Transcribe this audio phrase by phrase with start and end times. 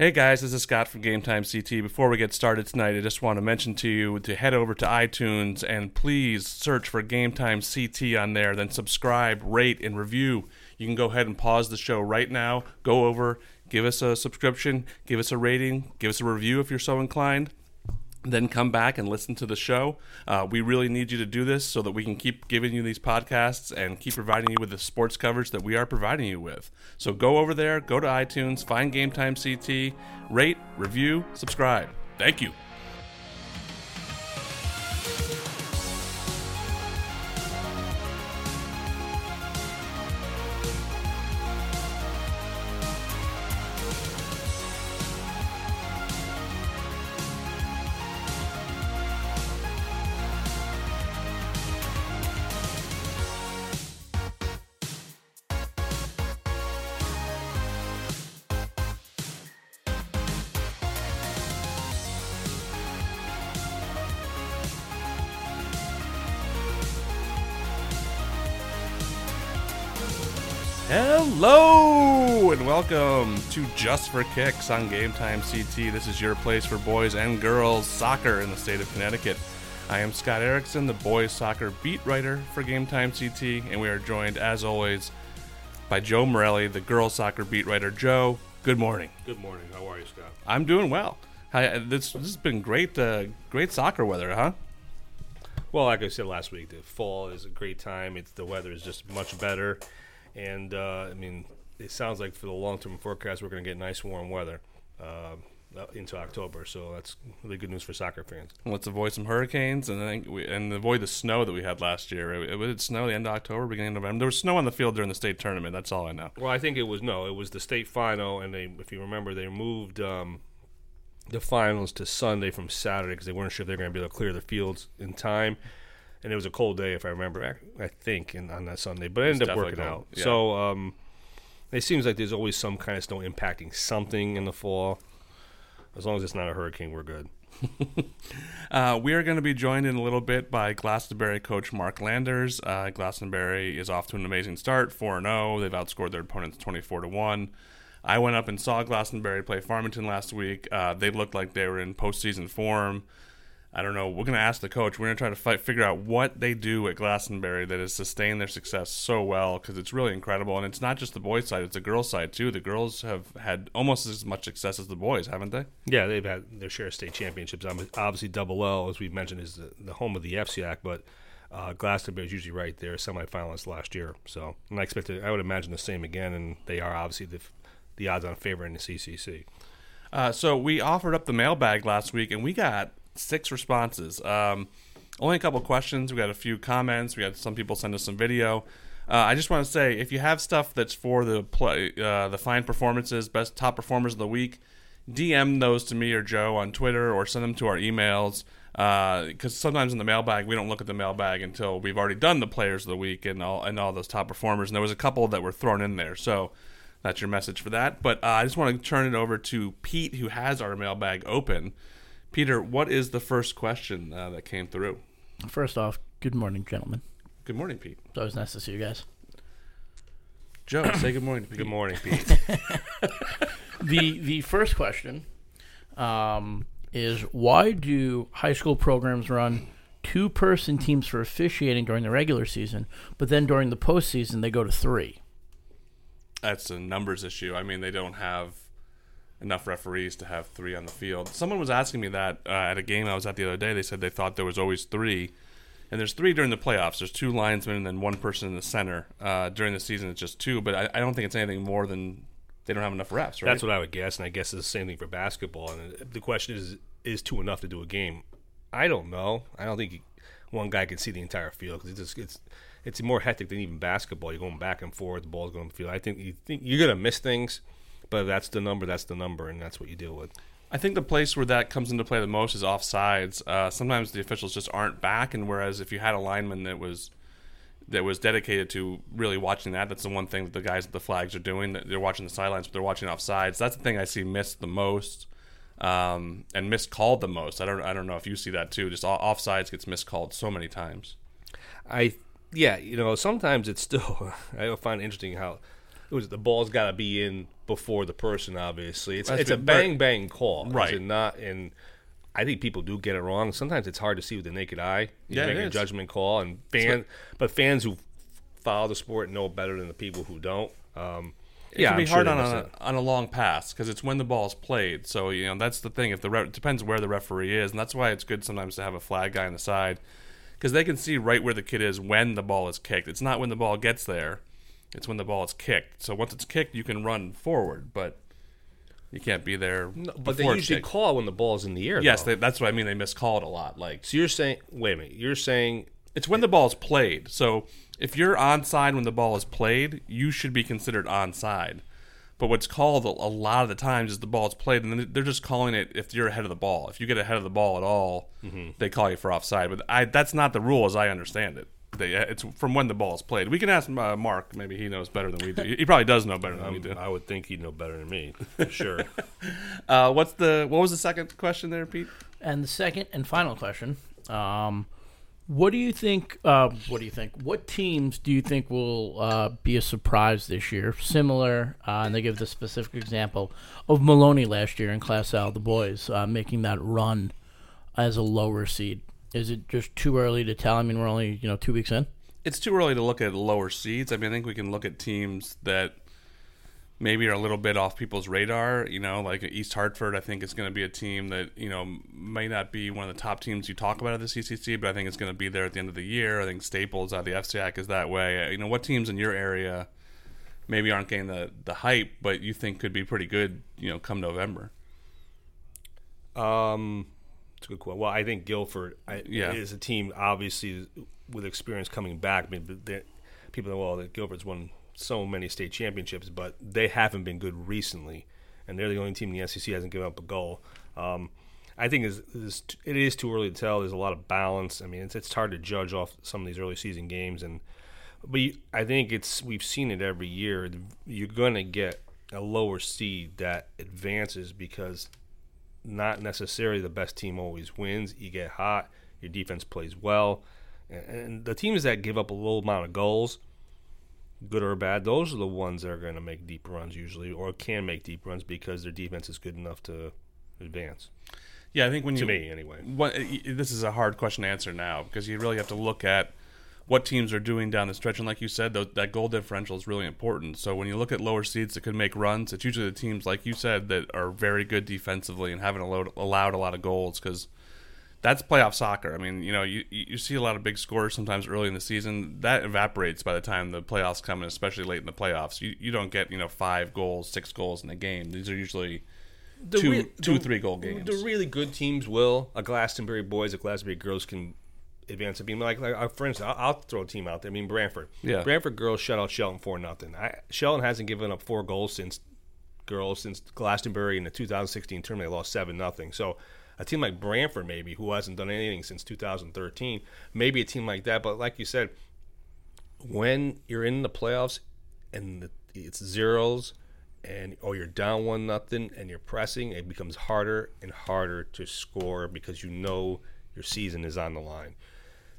[0.00, 1.70] Hey guys, this is Scott from Game Time CT.
[1.70, 4.72] Before we get started tonight, I just want to mention to you to head over
[4.72, 8.54] to iTunes and please search for Game Time CT on there.
[8.54, 10.48] Then subscribe, rate, and review.
[10.76, 12.62] You can go ahead and pause the show right now.
[12.84, 13.40] Go over,
[13.70, 17.00] give us a subscription, give us a rating, give us a review if you're so
[17.00, 17.50] inclined
[18.32, 19.96] then come back and listen to the show.
[20.26, 22.82] Uh, we really need you to do this so that we can keep giving you
[22.82, 26.40] these podcasts and keep providing you with the sports coverage that we are providing you
[26.40, 26.70] with.
[26.96, 29.92] So go over there, go to iTunes, find Game Time CT,
[30.30, 31.88] rate, review, subscribe.
[32.18, 32.52] Thank you.
[70.88, 75.92] Hello and welcome to Just for Kicks on Game Time CT.
[75.92, 79.36] This is your place for boys and girls soccer in the state of Connecticut.
[79.90, 83.90] I am Scott Erickson, the boys soccer beat writer for Game Time CT, and we
[83.90, 85.10] are joined, as always,
[85.90, 87.90] by Joe Morelli, the girls soccer beat writer.
[87.90, 89.10] Joe, good morning.
[89.26, 89.66] Good morning.
[89.74, 90.32] How are you, Scott?
[90.46, 91.18] I'm doing well.
[91.52, 94.52] Hi, this, this has been great, uh, great soccer weather, huh?
[95.70, 98.16] Well, like I said last week, the fall is a great time.
[98.16, 99.78] It's the weather is just much better,
[100.34, 101.44] and uh, I mean,
[101.78, 104.60] it sounds like for the long-term forecast, we're going to get nice warm weather
[105.00, 105.36] uh,
[105.94, 106.64] into October.
[106.64, 108.50] So that's really good news for soccer fans.
[108.64, 111.80] Let's avoid some hurricanes and I think we, and avoid the snow that we had
[111.80, 112.34] last year.
[112.34, 114.20] It, it would snow the end of October, beginning of November.
[114.20, 115.72] There was snow on the field during the state tournament.
[115.72, 116.30] That's all I know.
[116.38, 119.00] Well, I think it was no, it was the state final, and they, if you
[119.00, 120.40] remember, they moved um,
[121.30, 123.94] the finals to Sunday from Saturday because they weren't sure if they were going to
[123.94, 125.56] be able to clear the fields in time.
[126.22, 129.08] And it was a cold day, if I remember, I think, in, on that Sunday,
[129.08, 130.06] but it ended up working cold, out.
[130.12, 130.24] yeah.
[130.24, 130.94] So um,
[131.70, 134.98] it seems like there's always some kind of snow impacting something in the fall.
[135.96, 137.28] As long as it's not a hurricane, we're good.
[138.70, 142.02] Uh, we are going to be joined in a little bit by Glastonbury coach Mark
[142.02, 142.60] Landers.
[142.62, 145.58] Uh, Glastonbury is off to an amazing start, four zero.
[145.58, 147.48] They've outscored their opponents twenty four to one.
[148.04, 150.68] I went up and saw Glastonbury play Farmington last week.
[150.70, 153.04] Uh, they looked like they were in postseason form.
[153.78, 154.08] I don't know.
[154.08, 154.98] We're going to ask the coach.
[154.98, 157.94] We're going to try to fight, figure out what they do at Glastonbury that has
[157.94, 160.56] sustained their success so well because it's really incredible.
[160.56, 162.50] And it's not just the boys' side; it's the girls' side too.
[162.50, 165.66] The girls have had almost as much success as the boys, haven't they?
[165.86, 167.64] Yeah, they've had their share of state championships.
[167.96, 171.04] Obviously, Double L, as we mentioned, is the, the home of the FCIAC, but
[171.52, 174.16] uh, Glastonbury is usually right there, semifinalists last year.
[174.26, 177.26] So, and I expect, it, I would imagine the same again, and they are obviously
[177.26, 177.38] the
[177.94, 179.44] the odds-on favorite in the CCC.
[180.12, 184.20] Uh, so we offered up the mailbag last week, and we got six responses.
[184.24, 184.68] Um,
[185.20, 186.12] only a couple questions.
[186.12, 187.16] We got a few comments.
[187.16, 188.64] We had some people send us some video.
[189.08, 192.28] Uh, I just want to say, if you have stuff that's for the play, uh,
[192.28, 194.60] the fine performances, best top performers of the week,
[195.10, 198.44] DM those to me or Joe on Twitter, or send them to our emails.
[198.72, 202.38] Because sometimes in the mailbag, we don't look at the mailbag until we've already done
[202.38, 204.68] the players of the week and all and all those top performers.
[204.68, 206.52] And there was a couple that were thrown in there, so
[207.02, 208.02] that's your message for that.
[208.02, 211.22] But uh, I just want to turn it over to Pete, who has our mailbag
[211.26, 211.72] open.
[212.32, 214.98] Peter, what is the first question uh, that came through?
[215.48, 217.02] First off, good morning, gentlemen.
[217.44, 217.98] Good morning, Pete.
[218.06, 219.04] It's always nice to see you guys.
[220.66, 221.58] Joe, say good morning to Pete.
[221.58, 222.26] Good morning, Pete.
[223.82, 225.24] the The first question
[225.96, 229.68] um, is why do high school programs run
[230.02, 232.86] two person teams for officiating during the regular season,
[233.16, 235.22] but then during the postseason they go to three?
[236.42, 237.54] That's a numbers issue.
[237.54, 238.54] I mean, they don't have
[239.40, 241.28] enough referees to have three on the field.
[241.28, 243.72] Someone was asking me that uh, at a game I was at the other day.
[243.72, 245.30] They said they thought there was always three,
[245.90, 246.98] and there's three during the playoffs.
[246.98, 249.06] There's two linesmen and then one person in the center.
[249.20, 250.60] Uh, during the season, it's just two.
[250.60, 252.24] But I, I don't think it's anything more than
[252.64, 253.42] they don't have enough refs.
[253.42, 253.44] Right?
[253.44, 255.70] That's what I would guess, and I guess it's the same thing for basketball.
[255.70, 258.22] And the question is, is two enough to do a game?
[258.72, 259.44] I don't know.
[259.58, 260.02] I don't think
[260.50, 262.40] one guy can see the entire field because it's just, it's
[262.84, 264.32] it's more hectic than even basketball.
[264.32, 265.90] You're going back and forth, the ball's going to the field.
[265.90, 267.60] I think you think you're going to miss things,
[268.10, 268.86] but that's the number.
[268.86, 270.32] That's the number, and that's what you deal with.
[270.70, 273.46] I think the place where that comes into play the most is offsides.
[273.46, 276.78] Uh, sometimes the officials just aren't back, and whereas if you had a lineman that
[276.78, 277.10] was
[277.90, 280.92] that was dedicated to really watching that, that's the one thing that the guys at
[280.92, 281.72] the flags are doing.
[281.72, 283.56] That they're watching the sidelines, but they're watching offsides.
[283.56, 285.26] That's the thing I see missed the most,
[285.80, 287.62] um, and miscalled the most.
[287.62, 288.90] I don't I don't know if you see that too.
[288.90, 291.16] Just offsides gets miscalled so many times.
[291.88, 292.14] I
[292.52, 295.60] yeah, you know, sometimes it's still I find it interesting how
[296.16, 298.56] was the ball's got to be in before the person.
[298.56, 300.94] Obviously, it's That's it's a bang bang call, is Right.
[300.94, 301.72] it not and.
[302.34, 303.50] I think people do get it wrong.
[303.52, 305.08] Sometimes it's hard to see with the naked eye.
[305.28, 307.04] You Yeah, make a judgment call, and fan,
[307.36, 307.96] but fans who
[308.62, 310.70] follow the sport know better than the people who don't.
[310.94, 311.32] Um,
[311.72, 314.04] It yeah, can be I'm hard they on a, on a long pass because it's
[314.04, 315.04] when the ball's played.
[315.08, 316.12] So you know that's the thing.
[316.12, 318.76] If the re- it depends where the referee is, and that's why it's good sometimes
[318.76, 319.98] to have a flag guy on the side
[320.58, 323.08] because they can see right where the kid is when the ball is kicked.
[323.08, 324.42] It's not when the ball gets there;
[324.94, 326.02] it's when the ball is kicked.
[326.02, 328.20] So once it's kicked, you can run forward, but
[329.10, 329.88] you can't be there.
[329.88, 332.00] But they usually call when the ball's in the air.
[332.00, 332.86] Yes, they, that's what I mean.
[332.86, 333.78] They miscall it a lot.
[333.78, 337.28] Like so you're saying, wait a minute, you're saying It's when the ball's played.
[337.28, 337.66] So
[337.98, 341.80] if you're onside when the ball is played, you should be considered onside.
[342.38, 345.08] But what's called a, a lot of the times is the ball's played, and then
[345.12, 346.88] they're just calling it if you're ahead of the ball.
[346.88, 348.70] If you get ahead of the ball at all, mm-hmm.
[348.78, 349.70] they call you for offside.
[349.70, 351.68] But I, that's not the rule as I understand it.
[351.96, 353.48] They, it's from when the ball is played.
[353.48, 354.54] We can ask uh, Mark.
[354.54, 355.62] Maybe he knows better than we do.
[355.62, 356.92] He probably does know better than we do.
[356.92, 359.00] I would think he'd know better than me, for sure.
[359.88, 362.06] Uh, what's the what was the second question there, Pete?
[362.40, 363.96] And the second and final question:
[364.28, 364.86] um,
[365.46, 366.38] What do you think?
[366.44, 367.32] Uh, what do you think?
[367.42, 370.94] What teams do you think will uh, be a surprise this year?
[371.00, 373.50] Similar, uh, and they give the specific example
[373.88, 377.32] of Maloney last year in Class L, the boys uh, making that run
[377.96, 379.00] as a lower seed.
[379.34, 380.76] Is it just too early to tell?
[380.76, 382.06] I mean, we're only you know two weeks in.
[382.44, 384.12] it's too early to look at lower seeds.
[384.12, 385.96] I mean, I think we can look at teams that
[387.00, 388.86] maybe are a little bit off people's radar.
[388.88, 390.16] You know, like East Hartford.
[390.16, 393.08] I think is going to be a team that you know may not be one
[393.08, 395.30] of the top teams you talk about at the CCC, but I think it's going
[395.30, 396.40] to be there at the end of the year.
[396.40, 398.50] I think Staples out of the FCAC is that way.
[398.50, 399.88] You know, what teams in your area
[400.68, 403.62] maybe aren't getting the the hype, but you think could be pretty good.
[403.78, 404.70] You know, come November.
[406.34, 407.06] Um,
[407.58, 407.98] it's a good question.
[408.00, 409.52] Well, I think Guilford I, Yeah.
[409.52, 410.86] is a team, obviously,
[411.30, 412.46] with experience coming back.
[412.46, 413.02] I mean, they-
[413.52, 417.68] people know, well, that Guilford's won so many state championships, but they haven't been good
[417.68, 418.26] recently.
[418.66, 420.60] And they're the only team in the SEC hasn't given up a goal.
[420.96, 421.30] Um,
[421.80, 422.22] I think is
[422.84, 423.80] it is too early to tell.
[423.80, 424.82] There's a lot of balance.
[424.82, 427.60] I mean, it's it's hard to judge off some of these early season games, and
[428.26, 430.68] but you, I think it's we've seen it every year.
[431.06, 432.02] You're going to get
[432.32, 435.08] a lower seed that advances because
[435.88, 438.14] not necessarily the best team always wins.
[438.18, 438.88] You get hot,
[439.20, 440.42] your defense plays well,
[440.90, 443.38] and, the teams that give up a little amount of goals,
[444.48, 447.32] good or bad, those are the ones that are going to make deep runs usually,
[447.32, 450.12] or can make deep runs because their defense is good enough to
[450.60, 451.10] advance.
[451.72, 452.78] Yeah, I think when To you to me, anyway.
[452.82, 456.04] what, this is a hard question to answer now because you really have to look
[456.04, 456.32] at
[456.88, 458.18] what teams are doing down the stretch.
[458.18, 460.56] And like you said, that goal differential is really important.
[460.56, 463.26] So when you look at lower seeds that could make runs, it's usually the teams
[463.26, 466.80] like you said that are very good defensively and haven't allowed, allowed a lot of
[466.80, 467.46] goals because
[468.22, 469.14] that's playoff soccer.
[469.14, 471.74] I mean, you know, you you see a lot of big scores sometimes early in
[471.74, 472.40] the season.
[472.40, 475.60] That evaporates by the time the playoffs come, and especially late in the playoffs.
[475.60, 478.32] You you don't get you know five goals, six goals in a game.
[478.32, 479.04] These are usually
[479.70, 481.04] two rea- two the- three goal games.
[481.06, 482.50] The really good teams will.
[482.56, 484.54] A Glastonbury boys, a Glastonbury girls can
[485.10, 485.40] advance.
[485.40, 487.50] I mean, like, like uh, for instance, I'll, I'll throw a team out there.
[487.50, 488.08] I mean, Branford.
[488.22, 488.42] Yeah.
[488.42, 490.14] Branford girls shut out Shelton four nothing.
[490.14, 492.20] I Shelton hasn't given up four goals since
[492.86, 495.30] girls since Glastonbury in the 2016 tournament.
[495.30, 496.12] They lost seven nothing.
[496.12, 496.36] So.
[496.80, 500.00] A team like Branford, maybe, who hasn't done anything since 2013,
[500.32, 501.24] maybe a team like that.
[501.24, 501.90] But like you said,
[503.06, 504.60] when you're in the playoffs
[505.12, 506.74] and the, it's zeros
[507.24, 511.66] and or you're down one nothing and you're pressing, it becomes harder and harder to
[511.66, 513.20] score because you know
[513.54, 514.74] your season is on the line.